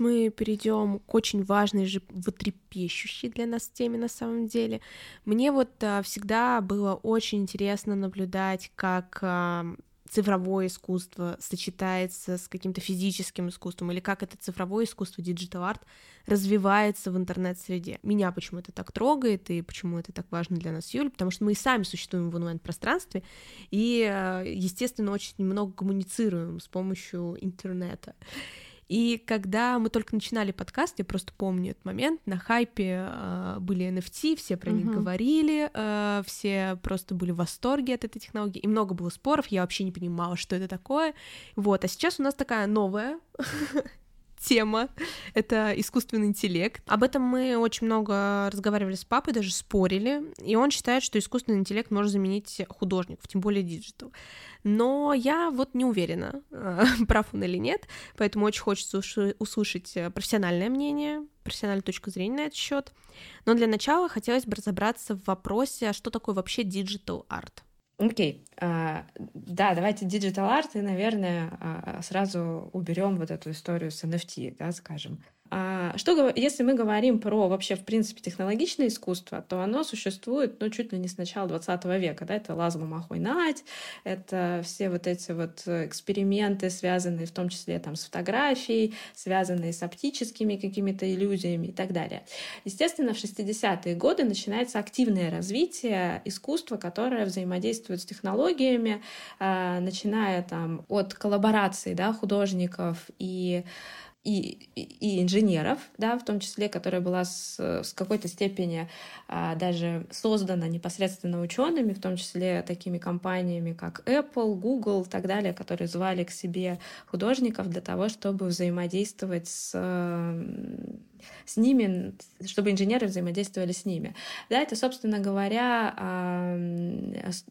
[0.00, 4.80] Мы перейдем к очень важной животрепещущей для нас теме на самом деле.
[5.26, 9.66] Мне вот а, всегда было очень интересно наблюдать, как а,
[10.08, 15.82] цифровое искусство сочетается с каким-то физическим искусством, или как это цифровое искусство, digital art,
[16.24, 17.98] развивается в интернет-среде.
[18.02, 21.44] Меня почему это так трогает, и почему это так важно для нас, Юль, потому что
[21.44, 23.22] мы и сами существуем в онлайн-пространстве,
[23.70, 28.14] и, э, естественно, очень много коммуницируем с помощью интернета.
[28.90, 33.88] И когда мы только начинали подкаст, я просто помню этот момент, на хайпе э, были
[33.88, 38.66] NFT, все про них говорили, э, все просто были в восторге от этой технологии, и
[38.66, 41.14] много было споров, я вообще не понимала, что это такое.
[41.54, 43.20] Вот, а сейчас у нас такая новая
[44.40, 44.88] тема—
[45.34, 46.82] это искусственный интеллект.
[46.86, 51.58] Об этом мы очень много разговаривали с папой, даже спорили, и он считает, что искусственный
[51.58, 54.12] интеллект может заменить художников, тем более digital.
[54.64, 56.42] Но я вот не уверена,
[57.08, 59.00] прав он или нет, поэтому очень хочется
[59.38, 62.92] услышать профессиональное мнение, профессиональную точку зрения на этот счет.
[63.46, 67.62] Но для начала хотелось бы разобраться в вопросе, а что такое вообще digital art?
[68.00, 68.66] Окей, okay.
[68.66, 74.56] uh, да, давайте digital art и, наверное, uh, сразу уберем вот эту историю с NFT,
[74.58, 75.22] да, скажем.
[75.50, 80.70] А что, если мы говорим про вообще, в принципе, технологичное искусство, то оно существует, ну,
[80.70, 83.64] чуть ли не с начала 20 века, да, это Лазма Махойнать,
[84.04, 89.82] это все вот эти вот эксперименты, связанные в том числе там с фотографией, связанные с
[89.82, 92.22] оптическими какими-то иллюзиями и так далее.
[92.64, 99.02] Естественно, в 60-е годы начинается активное развитие искусства, которое взаимодействует с технологиями,
[99.40, 103.64] а, начиная там от коллабораций, да, художников и
[104.22, 108.88] и, и инженеров, да, в том числе, которая была с, с какой-то степени
[109.28, 115.26] а, даже создана непосредственно учеными, в том числе такими компаниями, как Apple, Google и так
[115.26, 119.72] далее, которые звали к себе художников для того, чтобы взаимодействовать с
[121.44, 122.14] с ними,
[122.46, 124.14] чтобы инженеры взаимодействовали с ними.
[124.48, 125.94] Да, это, собственно говоря,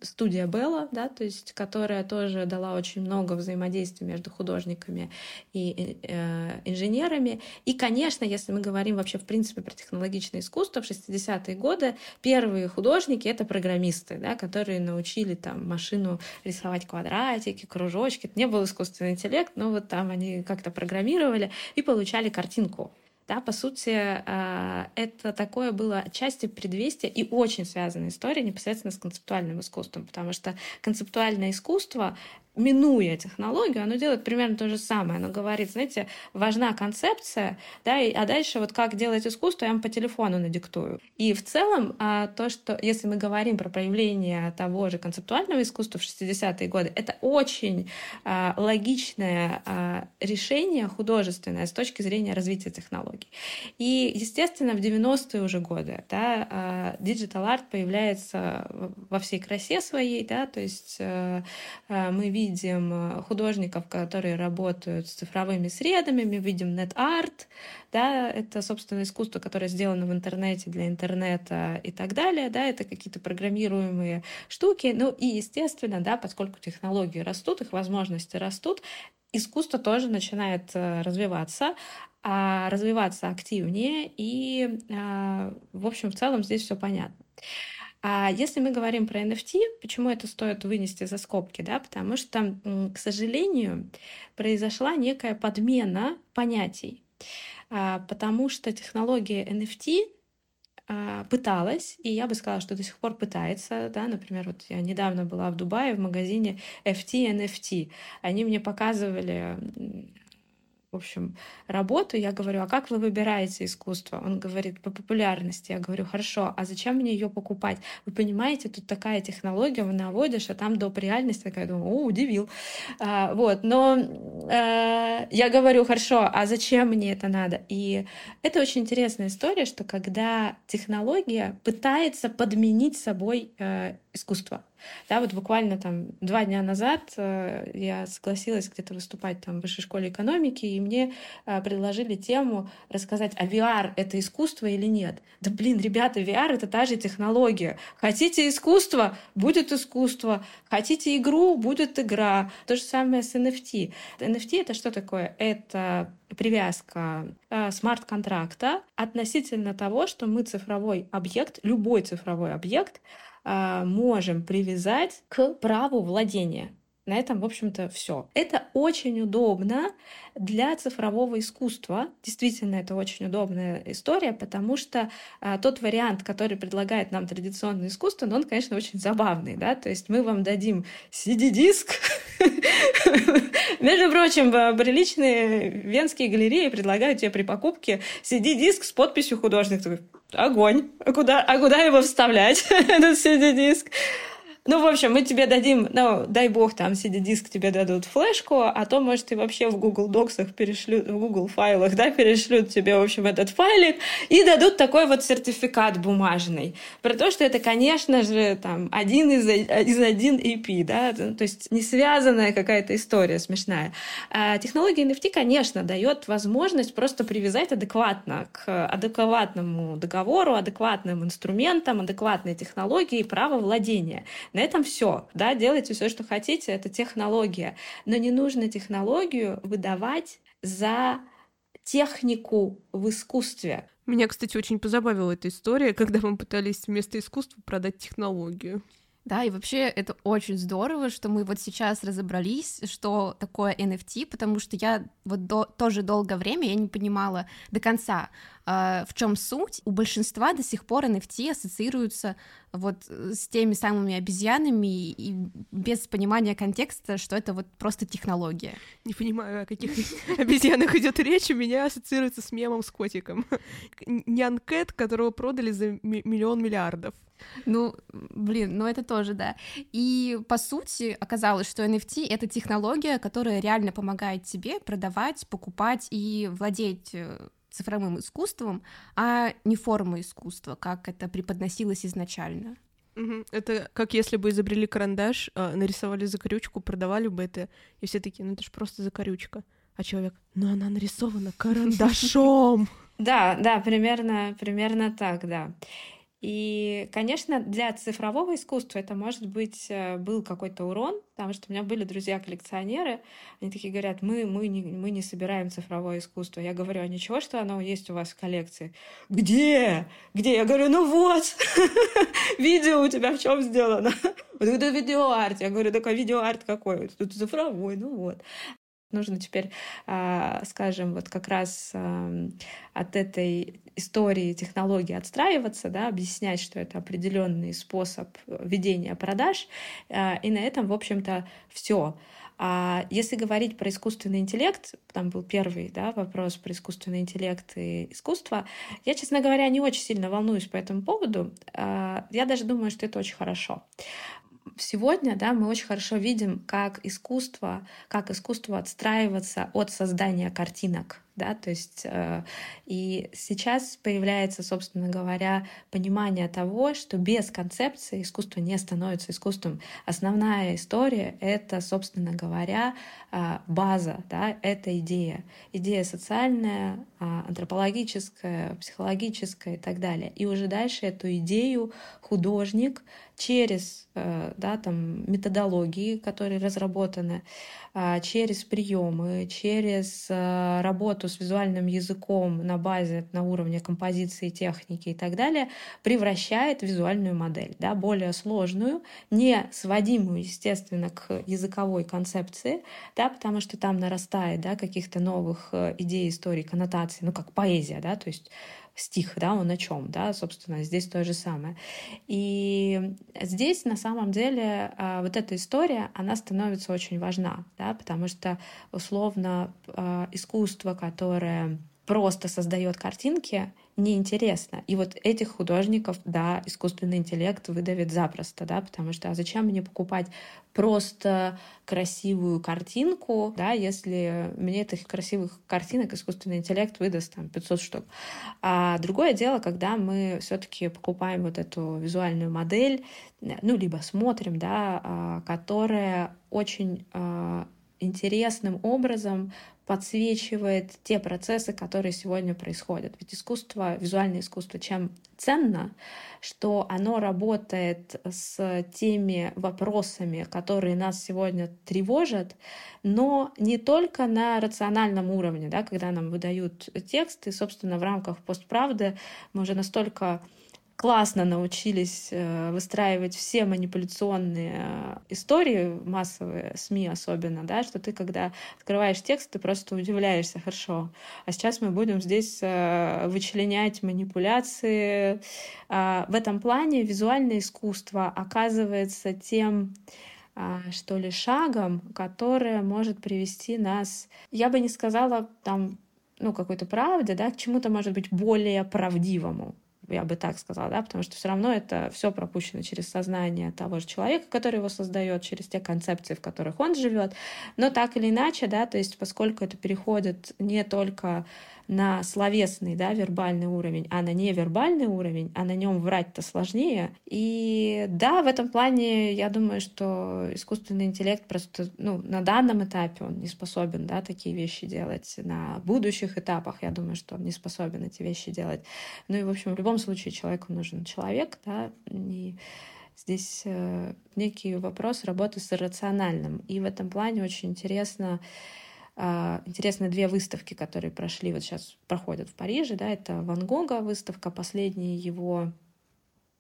[0.02, 5.12] студия Белла, да, то есть, которая тоже дала очень много взаимодействия между художниками
[5.54, 7.42] и э, инженерами.
[7.66, 12.68] И, конечно, если мы говорим вообще в принципе про технологичное искусство, в 60-е годы первые
[12.68, 18.28] художники— это программисты, да, которые научили там машину рисовать квадратики, кружочки.
[18.28, 22.92] Это не был искусственный интеллект, но вот там они как-то программировали и получали картинку.
[23.30, 28.98] Да, по сути, а, это такое было отчасти предвестие и очень связанная история непосредственно с
[28.98, 32.18] концептуальным искусством, потому что концептуальное искусство
[32.56, 35.18] минуя технологию, оно делает примерно то же самое.
[35.18, 39.82] Оно говорит, знаете, важна концепция, да, и, а дальше вот как делать искусство, я вам
[39.82, 41.00] по телефону надиктую.
[41.18, 46.00] И в целом а, то, что если мы говорим про проявление того же концептуального искусства
[46.00, 47.90] в 60-е годы, это очень
[48.26, 53.19] а, логичное решение художественное с точки зрения развития технологий.
[53.78, 58.68] И, естественно, в 90-е уже годы да, art появляется
[59.10, 61.44] во всей красе своей, да, то есть а,
[61.88, 67.48] а, мы видим э, художников, которые работают с цифровыми средами, мы видим нет-арт,
[67.92, 72.84] да, это, собственно, искусство, которое сделано в интернете для интернета и так далее, да, это
[72.84, 78.82] какие-то программируемые штуки, ну и, естественно, да, поскольку технологии растут, их возможности растут,
[79.32, 81.76] искусство тоже начинает э, развиваться,
[82.24, 87.26] развиваться активнее, и, а, в общем, в целом здесь все понятно.
[88.02, 92.56] А если мы говорим про NFT, почему это стоит вынести за скобки, да, потому что,
[92.94, 93.90] к сожалению,
[94.36, 97.04] произошла некая подмена понятий,
[97.70, 100.06] а, потому что технология NFT
[100.88, 104.80] а, пыталась, и я бы сказала, что до сих пор пытается, да, например, вот я
[104.80, 109.58] недавно была в Дубае в магазине FT NFT, они мне показывали
[110.92, 111.36] в общем,
[111.68, 114.20] работу, я говорю, а как вы выбираете искусство?
[114.26, 115.72] Он говорит, по популярности.
[115.72, 117.78] Я говорю, хорошо, а зачем мне ее покупать?
[118.08, 120.98] Вы понимаете, тут такая технология, вы наводишь, а там доп.
[120.98, 122.50] реальность такая, думаю, о, удивил.
[123.00, 124.00] А, вот, но
[124.52, 127.62] а, я говорю, хорошо, а зачем мне это надо?
[127.70, 128.08] И
[128.42, 133.52] это очень интересная история, что когда технология пытается подменить собой
[134.12, 134.64] а, искусство.
[135.08, 139.84] Да, вот буквально там два дня назад э, я согласилась где-то выступать там в высшей
[139.84, 141.14] школе экономики, и мне
[141.46, 145.22] э, предложили тему рассказать, а VR— это искусство или нет?
[145.42, 147.78] Да блин, ребята, VR— это та же технология.
[147.98, 150.46] Хотите искусство— будет искусство.
[150.70, 152.52] Хотите игру— будет игра.
[152.66, 153.94] То же самое с NFT.
[154.20, 155.36] NFT— это что такое?
[155.38, 163.02] Это привязка э, смарт-контракта относительно того, что мы цифровой объект, любой цифровой объект,
[163.86, 166.72] можем привязать к праву владения.
[167.10, 168.30] На этом, в общем-то, все.
[168.36, 169.92] Это очень удобно
[170.36, 172.10] для цифрового искусства.
[172.22, 175.10] Действительно, это очень удобная история, потому что
[175.42, 179.90] а, тот вариант, который предлагает нам традиционное искусство, ну, он, конечно, очень забавный, да, то
[179.90, 181.96] есть мы вам дадим CD-диск.
[183.80, 189.82] Между прочим, приличные венские галереи предлагают тебе при покупке CD-диск с подписью художник.
[190.34, 190.90] Огонь.
[191.06, 193.90] А куда, а куда его вставлять, этот CD-диск?
[194.70, 198.86] Ну, в общем, мы тебе дадим, ну, дай бог, там CD-диск тебе дадут флешку, а
[198.86, 203.02] то, может, и вообще в Google Доксах перешлют, в Google файлах, да, перешлют тебе, в
[203.02, 203.96] общем, этот файлик
[204.30, 206.76] и дадут такой вот сертификат бумажный.
[207.02, 211.72] Про то, что это, конечно же, там, один из, из один EP, да, то есть
[211.72, 213.92] не связанная какая-то история смешная.
[214.30, 222.54] А технология NFT, конечно, дает возможность просто привязать адекватно к адекватному договору, адекватным инструментам, адекватной
[222.54, 224.26] технологии право владения.
[224.60, 225.30] На этом все.
[225.34, 227.78] Да, делайте все, что хотите, это технология.
[228.06, 231.22] Но не нужно технологию выдавать за
[231.86, 233.88] технику в искусстве.
[234.06, 238.84] Меня, кстати, очень позабавила эта история, когда мы пытались вместо искусства продать технологию.
[239.24, 244.60] Да, и вообще это очень здорово, что мы вот сейчас разобрались, что такое NFT, потому
[244.60, 248.30] что я вот до, тоже долгое время я не понимала до конца,
[248.70, 249.82] в чем суть.
[249.86, 252.36] У большинства до сих пор NFT ассоциируются
[252.72, 255.34] вот с теми самыми обезьянами и
[255.72, 258.76] без понимания контекста, что это вот просто технология.
[259.06, 259.92] Не понимаю, о каких
[260.38, 263.46] обезьянах идет речь, у меня ассоциируется с мемом с котиком.
[264.06, 267.16] Нянкет, которого продали за миллион миллиардов.
[267.66, 269.56] Ну, блин, ну это тоже, да.
[269.94, 276.50] И по сути оказалось, что NFT— это технология, которая реально помогает тебе продавать, покупать и
[276.52, 277.48] владеть э,
[277.80, 278.84] цифровым искусством,
[279.16, 282.76] а не формой искусства, как это преподносилось изначально.
[283.52, 287.68] Это как если бы изобрели карандаш, а, нарисовали закорючку, продавали бы это,
[288.02, 289.64] и все такие, ну это же просто закорючка.
[289.96, 292.88] А человек, ну она нарисована карандашом.
[293.20, 295.74] Да, да, примерно, примерно так, да.
[296.42, 301.74] И, конечно, для цифрового искусства это, может быть, э, был какой-то урон, потому что у
[301.74, 303.20] меня были друзья-коллекционеры,
[303.60, 306.62] они такие говорят, мы, мы, не, мы не собираем цифровое искусство.
[306.62, 308.94] Я говорю, а ничего, что оно есть у вас в коллекции?
[309.28, 310.08] Где?
[310.34, 310.56] Где?
[310.56, 311.44] Я говорю, ну вот,
[312.58, 314.14] видео у тебя в чем сделано?
[314.60, 315.60] Это видеоарт.
[315.60, 317.10] Я говорю, такой видеоарт какой?
[317.10, 318.38] Тут цифровой, ну вот.
[319.12, 319.72] Нужно теперь,
[320.06, 321.94] а, скажем, вот как раз
[322.94, 329.68] от этой истории технологии отстраиваться, да, объяснять, что это определенный способ ведения продаж,
[330.10, 332.18] а, и на этом, в общем-то, все.
[332.62, 338.12] А если говорить про искусственный интеллект, там был первый да, вопрос про искусственный интеллект и
[338.12, 338.68] искусство,
[339.06, 341.54] я, честно говоря, не очень сильно волнуюсь по этому поводу.
[341.74, 343.84] Я даже думаю, что это очень хорошо
[344.82, 351.56] сегодня да, мы очень хорошо видим, как искусство, как искусство отстраиваться от создания картинок да,
[351.56, 352.44] то есть э,
[352.86, 359.82] и сейчас появляется, собственно говоря, понимание того, что без концепции искусство не становится искусством.
[360.06, 362.96] Основная история— это, собственно говоря,
[363.32, 365.44] э, база, да, это идея.
[365.74, 370.32] Идея социальная, э, антропологическая, психологическая и так далее.
[370.36, 373.02] И уже дальше эту идею художник
[373.40, 377.44] через э, да, там, методологии, которые разработаны,
[377.94, 385.10] э, через приемы, через э, работу с визуальным языком на базе, на уровне композиции, техники
[385.10, 385.70] и так далее,
[386.04, 389.02] превращает визуальную модель, да, более сложную,
[389.32, 392.84] не сводимую, естественно, к языковой концепции,
[393.16, 398.00] да, потому что там нарастает да, каких-то новых э, идей, историй, коннотаций, ну, как поэзия,
[398.02, 398.52] да, то есть
[399.00, 401.76] стих, да, он о чем, да, собственно, здесь то же самое.
[402.28, 408.28] И здесь на самом деле а, вот эта история, она становится очень важна, да, потому
[408.28, 408.58] что
[408.92, 411.80] условно а, искусство, которое
[412.10, 414.84] просто создает картинки, неинтересно.
[414.88, 419.84] И вот этих художников, да, искусственный интеллект выдавит запросто, да, потому что а зачем мне
[419.84, 420.26] покупать
[420.74, 428.06] просто красивую картинку, да, если мне этих красивых картинок искусственный интеллект выдаст там 500 штук.
[428.64, 433.06] А другое дело, когда мы все-таки покупаем вот эту визуальную модель,
[433.40, 437.68] ну, либо смотрим, да, а, которая очень а,
[438.00, 439.52] интересным образом
[439.90, 443.16] подсвечивает те процессы, которые сегодня происходят.
[443.20, 445.96] Ведь искусство, визуальное искусство, чем ценно,
[446.42, 452.56] что оно работает с теми вопросами, которые нас сегодня тревожат,
[453.02, 459.18] но не только на рациональном уровне, да, когда нам выдают тексты, собственно, в рамках постправды
[459.54, 460.44] мы уже настолько
[461.00, 468.52] классно научились э, выстраивать все манипуляционные э, истории, массовые СМИ особенно, да, что ты, когда
[468.78, 471.10] открываешь текст, ты просто удивляешься, хорошо.
[471.46, 475.40] А сейчас мы будем здесь э, вычленять манипуляции.
[475.88, 479.94] А, в этом плане визуальное искусство оказывается тем,
[480.54, 485.98] а, что ли, шагом, которое может привести нас, я бы не сказала там,
[486.40, 489.76] ну, какой-то правде, да, к чему-то, может быть, более правдивому
[490.16, 494.00] я бы так сказала, да, потому что все равно это все пропущено через сознание того
[494.00, 497.34] же человека, который его создает, через те концепции, в которых он живет.
[497.78, 501.46] Но так или иначе, да, то есть поскольку это переходит не только
[501.90, 507.16] на словесный, да, вербальный уровень, а на невербальный уровень, а на нем врать-то сложнее.
[507.26, 513.26] И да, в этом плане я думаю, что искусственный интеллект просто, ну, на данном этапе
[513.26, 515.34] он не способен, да, такие вещи делать.
[515.38, 518.84] На будущих этапах я думаю, что он не способен эти вещи делать.
[519.28, 522.56] Ну и, в общем, в любом случае человеку нужен человек, да, и
[523.18, 526.60] здесь э, некий вопрос работы с иррациональным.
[526.68, 528.40] И в этом плане очень интересно,
[529.20, 534.50] интересны две выставки, которые прошли, вот сейчас проходят в Париже, да, это Ван Гога выставка,
[534.50, 535.74] последняя его,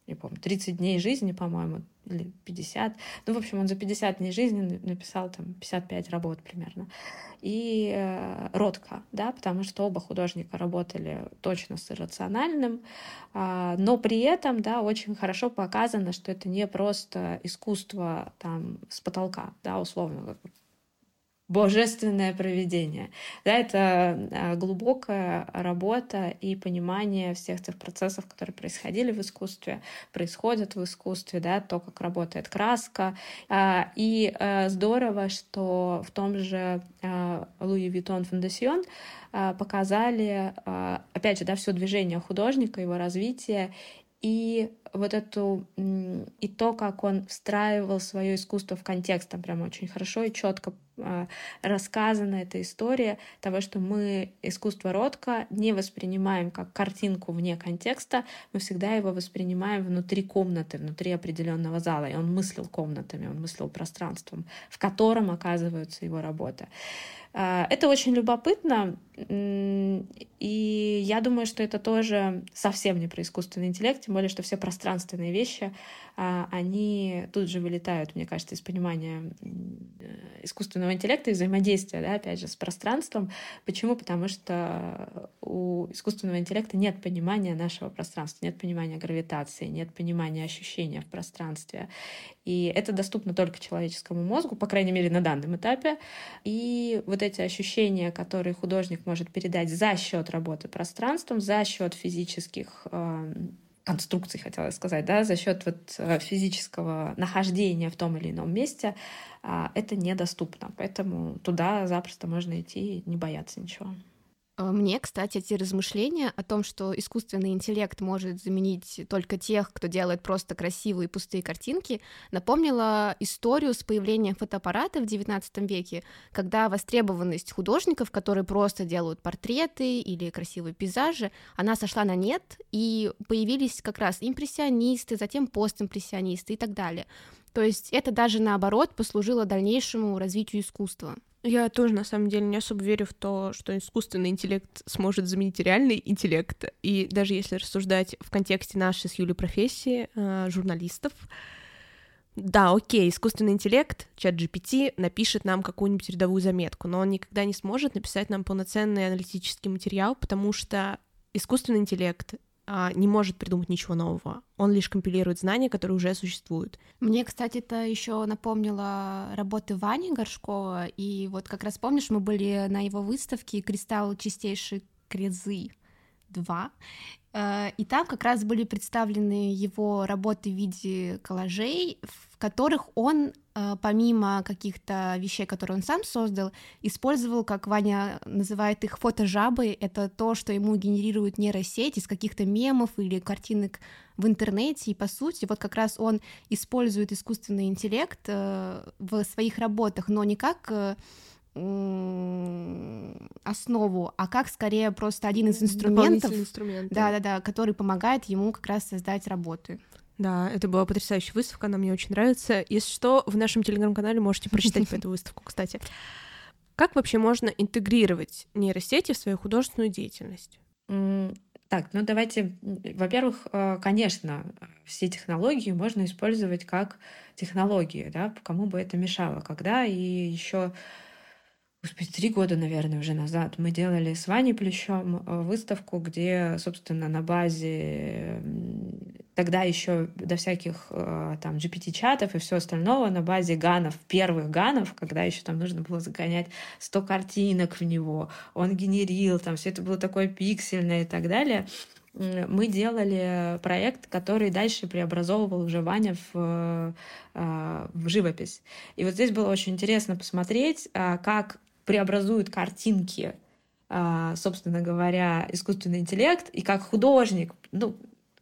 [0.07, 2.95] не помню, 30 дней жизни, по-моему, или 50.
[3.27, 6.89] Ну, в общем, он за 50 дней жизни написал там 55 работ примерно.
[7.41, 12.81] И э, Ротко, да, потому что оба художника работали точно с иррациональным,
[13.33, 18.99] э, но при этом, да, очень хорошо показано, что это не просто искусство там с
[18.99, 20.35] потолка, да, условно,
[21.49, 23.09] божественное проведение.
[23.43, 29.81] Да, это а, глубокая работа и понимание всех тех процессов, которые происходили в искусстве,
[30.13, 33.17] происходят в искусстве, да, то, как работает краска.
[33.49, 36.81] А, и а, здорово, что в том же
[37.59, 38.83] Луи Виттон Фондасьон
[39.31, 40.53] показали,
[41.13, 43.73] опять же, да, все движение художника, его развитие,
[44.21, 49.87] и вот эту и то, как он встраивал свое искусство в контекст, там прям очень
[49.87, 50.73] хорошо и четко
[51.61, 58.59] рассказана эта история того, что мы искусство Ротко не воспринимаем как картинку вне контекста, мы
[58.59, 62.05] всегда его воспринимаем внутри комнаты, внутри определенного зала.
[62.05, 66.67] И он мыслил комнатами, он мыслил пространством, в котором оказываются его работы.
[67.31, 74.01] А, это очень любопытно, и я думаю, что это тоже совсем не про искусственный интеллект,
[74.01, 75.71] тем более, что все пространственные вещи,
[76.08, 79.31] а, они тут же вылетают, мне кажется, из понимания
[80.43, 83.31] искусственного интеллекта и взаимодействия, да, опять же, с пространством.
[83.65, 83.95] Почему?
[83.95, 91.01] Потому что у искусственного интеллекта нет понимания нашего пространства, нет понимания гравитации, нет понимания ощущения
[91.01, 91.87] в пространстве.
[92.43, 95.97] И это доступно только человеческому мозгу, по крайней мере, на данном этапе.
[96.43, 102.87] И вот эти ощущения, которые художник может передать за счет работы пространством, за счет физических
[102.91, 103.33] э,
[103.83, 108.95] конструкций, хотела сказать, да, за счет вот э, физического нахождения в том или ином месте,
[109.41, 110.71] а, это недоступно.
[110.77, 113.95] Поэтому туда запросто можно идти и не бояться ничего.
[114.59, 119.87] А, мне, кстати, эти размышления о том, что искусственный интеллект может заменить только тех, кто
[119.87, 122.01] делает просто красивые пустые картинки,
[122.31, 126.03] напомнила историю с появлением фотоаппарата в XIX веке,
[126.33, 133.13] когда востребованность художников, которые просто делают портреты или красивые пейзажи, она сошла на нет, и
[133.29, 137.07] появились как раз импрессионисты, затем постимпрессионисты и так далее.
[137.53, 141.15] То есть это даже наоборот послужило дальнейшему развитию искусства.
[141.41, 145.59] Я тоже, на самом деле, не особо верю в то, что искусственный интеллект сможет заменить
[145.59, 146.65] реальный интеллект.
[146.83, 151.13] И даже если рассуждать в контексте нашей с Юлей профессии, э, журналистов,
[152.35, 157.53] да, окей, искусственный интеллект, чат GPT, напишет нам какую-нибудь рядовую заметку, но он никогда не
[157.53, 160.99] сможет написать нам полноценный аналитический материал, потому что
[161.33, 162.35] искусственный интеллект
[162.95, 164.41] не может придумать ничего нового.
[164.57, 166.79] Он лишь компилирует знания, которые уже существуют.
[166.99, 170.85] Мне, кстати, это еще напомнило работы Вани Горшкова.
[170.85, 175.71] И вот как раз помнишь, мы были на его выставке «Кристалл чистейшей крезы»
[176.29, 176.71] 2.
[177.33, 183.33] Э, и там как раз были представлены его работы в виде коллажей, в которых он,
[183.81, 186.51] помимо каких-то вещей, которые он сам создал,
[186.81, 189.77] использовал, как Ваня называет их, фотожабы.
[189.79, 193.79] Это то, что ему генерирует нейросеть из каких-то мемов или картинок
[194.17, 194.91] в интернете.
[194.91, 200.23] И, по сути, вот как раз он использует искусственный интеллект э, в своих работах, но
[200.23, 200.97] не как
[203.43, 208.51] основу, а как скорее просто один из инструментов, инструмент, да, да, да, который помогает ему
[208.51, 209.79] как раз создать работы.
[210.19, 212.63] Да, это была потрясающая выставка, она мне очень нравится.
[212.67, 215.79] Если что, в нашем телеграм-канале можете прочитать эту выставку, кстати.
[216.75, 220.59] Как вообще можно интегрировать нейросети в свою художественную деятельность?
[220.87, 224.43] Так, ну давайте, во-первых, э, конечно,
[224.85, 226.97] все технологии можно использовать как
[227.35, 230.73] технологии, да, кому бы это мешало, когда и еще
[231.81, 237.07] Господи, три года, наверное, уже назад мы делали с Ваней Плющом э, выставку, где, собственно,
[237.07, 238.41] на базе
[239.39, 244.93] тогда еще до всяких э, там GPT-чатов и все остального, на базе ганов, первых ганов,
[244.95, 246.47] когда еще там нужно было загонять
[246.79, 251.67] 100 картинок в него, он генерил, там все это было такое пиксельное и так далее.
[252.13, 256.93] мы делали проект, который дальше преобразовывал уже Ваня в,
[257.33, 258.61] в живопись.
[258.97, 263.35] И вот здесь было очень интересно посмотреть, как преобразуют картинки
[264.35, 267.95] собственно говоря, искусственный интеллект, и как художник, ну,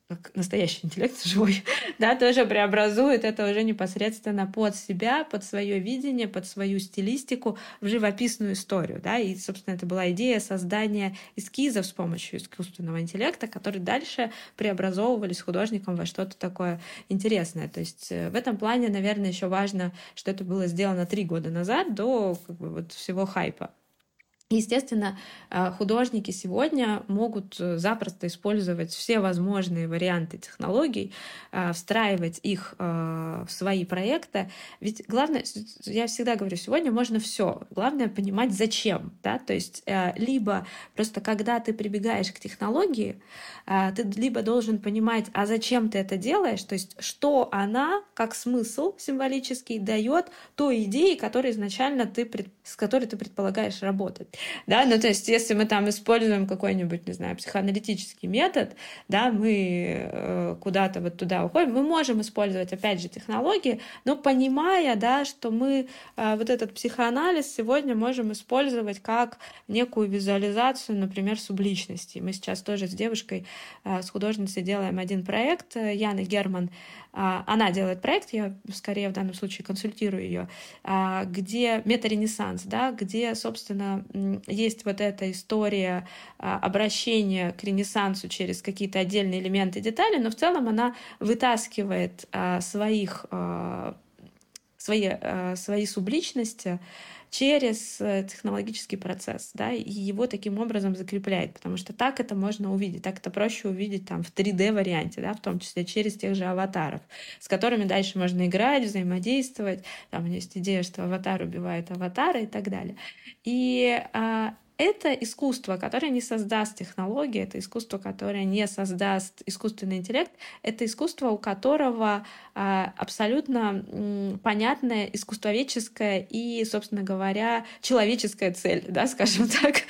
[0.07, 1.63] как настоящий интеллект живой,
[1.99, 7.87] да, тоже преобразует это уже непосредственно под себя, под свое видение, под свою стилистику в
[7.87, 13.81] живописную историю, да, и, собственно, это была идея создания эскизов с помощью искусственного интеллекта, которые
[13.81, 16.79] дальше преобразовывались художником во что-то такое
[17.09, 17.67] интересное.
[17.67, 21.49] То есть э, в этом плане, наверное, еще важно, что это было сделано три года
[21.49, 23.71] назад до как бы, вот всего хайпа.
[24.49, 25.19] Естественно,
[25.49, 31.11] э, художники сегодня могут э, запросто использовать все возможные варианты технологий,
[31.51, 34.49] э, встраивать их в свои проекты.
[34.79, 35.43] Ведь главное,
[35.83, 37.63] я всегда говорю, сегодня можно все.
[37.71, 39.11] Главное понимать, зачем.
[39.23, 39.39] Да?
[39.39, 39.83] То есть
[40.15, 43.21] либо просто когда ты прибегаешь к технологии,
[43.65, 48.95] ты либо должен понимать, а зачем ты это делаешь, то есть что она, как смысл
[48.97, 52.29] символический, дает той идее, которой изначально ты,
[52.63, 54.36] с которой ты предполагаешь работать.
[54.65, 58.75] Да, ну то есть если мы там используем какой-нибудь, не знаю, психоаналитический метод,
[59.07, 64.95] да, мы э, куда-то вот туда уходим, мы можем использовать, опять же, технологии, но понимая,
[64.95, 72.19] да, что мы э, вот этот психоанализ сегодня можем использовать как некую визуализацию, например, субличности.
[72.19, 73.45] Мы сейчас тоже с девушкой,
[73.83, 76.69] э, с художницей делаем один проект, Яна Герман,
[77.19, 80.47] а, она делает проект, я скорее в данном случае консультирую ее,
[80.83, 84.05] а, где метаренессанс, да, где, собственно,
[84.47, 86.07] есть вот эта история
[86.39, 92.27] а, обращения к ренессансу через какие-то отдельные элементы и детали, но в целом она вытаскивает
[92.61, 93.25] своих,
[94.77, 95.11] свои,
[95.55, 96.79] свои субличности,
[97.29, 102.73] через э, технологический процесс, да, и его таким образом закрепляет, потому что так это можно
[102.73, 106.45] увидеть, так это проще увидеть там в 3D-варианте, да, в том числе через тех же
[106.45, 107.01] аватаров,
[107.39, 112.69] с которыми дальше можно играть, взаимодействовать, там есть идея, что аватар убивает аватара и так
[112.69, 112.95] далее.
[113.43, 120.31] И а, это искусство, которое не создаст технологии, это искусство, которое не создаст искусственный интеллект,
[120.61, 129.47] это искусство, у которого а, абсолютно понятная искусствоведческая и, собственно говоря, человеческая цель, да, скажем
[129.47, 129.83] так.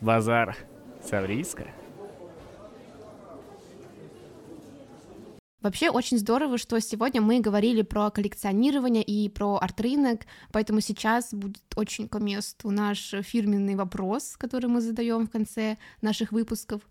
[0.00, 0.56] Базар
[1.02, 1.81] Саврийска.
[5.62, 11.62] Вообще очень здорово, что сегодня мы говорили про коллекционирование и про арт-рынок, поэтому сейчас будет
[11.76, 16.82] очень к месту наш фирменный вопрос, который мы задаем в конце наших выпусков.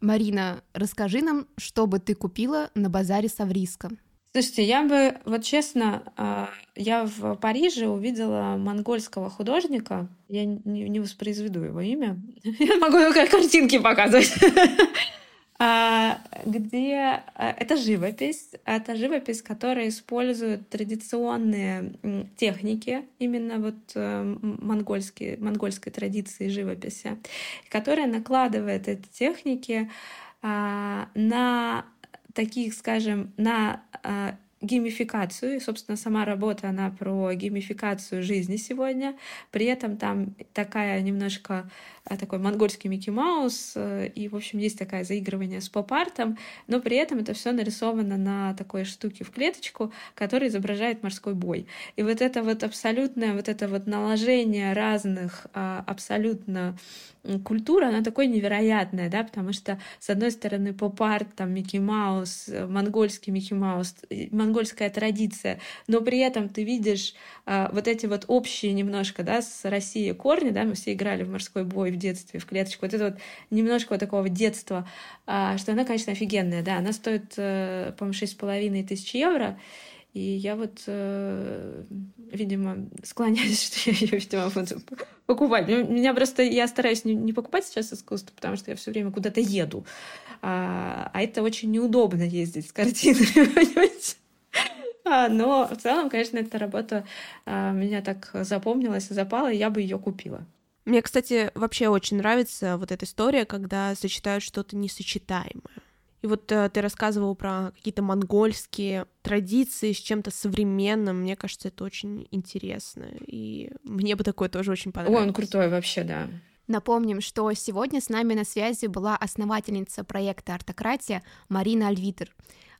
[0.00, 3.90] Марина, расскажи нам, что бы ты купила на базаре Савриска.
[4.32, 10.08] Слушайте, я бы, вот честно, а, я в Париже увидела монгольского художника.
[10.28, 12.20] Я не воспроизведу его имя.
[12.44, 14.34] Я могу только картинки показывать.
[15.58, 21.94] А, где а, это живопись, это живопись, которая использует традиционные
[22.36, 27.16] техники, именно вот э, монгольские, монгольской традиции живописи,
[27.70, 29.90] которая накладывает эти техники
[30.42, 31.86] а, на
[32.34, 33.82] таких, скажем, на
[34.60, 35.56] геймификацию.
[35.56, 39.16] И, собственно, сама работа, она про геймификацию жизни сегодня.
[39.50, 41.70] При этом там такая немножко а,
[42.16, 46.38] такой монгольский Микки Маус, э, и, в общем, есть такое заигрывание с поп-артом,
[46.68, 51.66] но при этом это все нарисовано на такой штуке в клеточку, которая изображает морской бой.
[51.96, 56.76] И вот это вот абсолютное, вот это вот наложение разных а, абсолютно
[57.44, 63.32] культура, она такой невероятная, да, потому что, с одной стороны, поп-арт, там, Микки Маус, монгольский
[63.32, 63.96] Микки Маус,
[64.30, 69.64] монгольская традиция, но при этом ты видишь а, вот эти вот общие немножко, да, с
[69.64, 73.04] Россией корни, да, мы все играли в морской бой в детстве, в клеточку, вот это
[73.06, 73.14] вот
[73.50, 74.88] немножко вот такого детства,
[75.26, 79.58] а, что она, конечно, офигенная, да, она стоит, э, по-моему, шесть с половиной тысяч евро,
[80.16, 81.84] и я вот, э,
[82.32, 84.80] видимо, склоняюсь, что я ее, видимо, буду
[85.26, 85.68] покупать.
[85.68, 89.40] Меня просто, я стараюсь не, не покупать сейчас искусство, потому что я все время куда-то
[89.40, 89.84] еду.
[90.40, 94.16] А, а это очень неудобно ездить с картинами, понимаете?
[95.04, 97.04] А, но в целом, конечно, эта работа
[97.44, 100.46] а, меня так запомнилась и запала, и я бы ее купила.
[100.86, 105.82] Мне, кстати, вообще очень нравится вот эта история, когда сочетают что-то несочетаемое.
[106.22, 111.22] И вот э, ты рассказывал про какие-то монгольские традиции с чем-то современным.
[111.22, 113.06] Мне кажется, это очень интересно.
[113.26, 115.22] И мне бы такое тоже очень понравилось.
[115.22, 116.28] Ой, он крутой вообще, да.
[116.68, 122.34] Напомним, что сегодня с нами на связи была основательница проекта «Артократия» Марина Альвитер.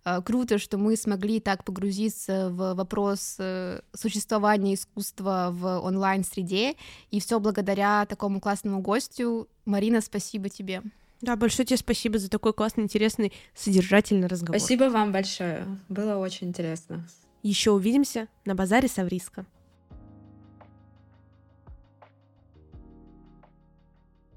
[0.06, 6.76] Э, круто, что мы смогли так погрузиться в вопрос э, существования искусства в онлайн-среде,
[7.10, 9.48] и все благодаря такому классному гостю.
[9.64, 10.82] Марина, спасибо тебе.
[11.22, 14.60] Да, большое тебе спасибо за такой классный, интересный, содержательный разговор.
[14.60, 15.66] Спасибо вам большое.
[15.88, 17.04] Было очень интересно.
[17.42, 19.44] Еще увидимся на базаре Савриска.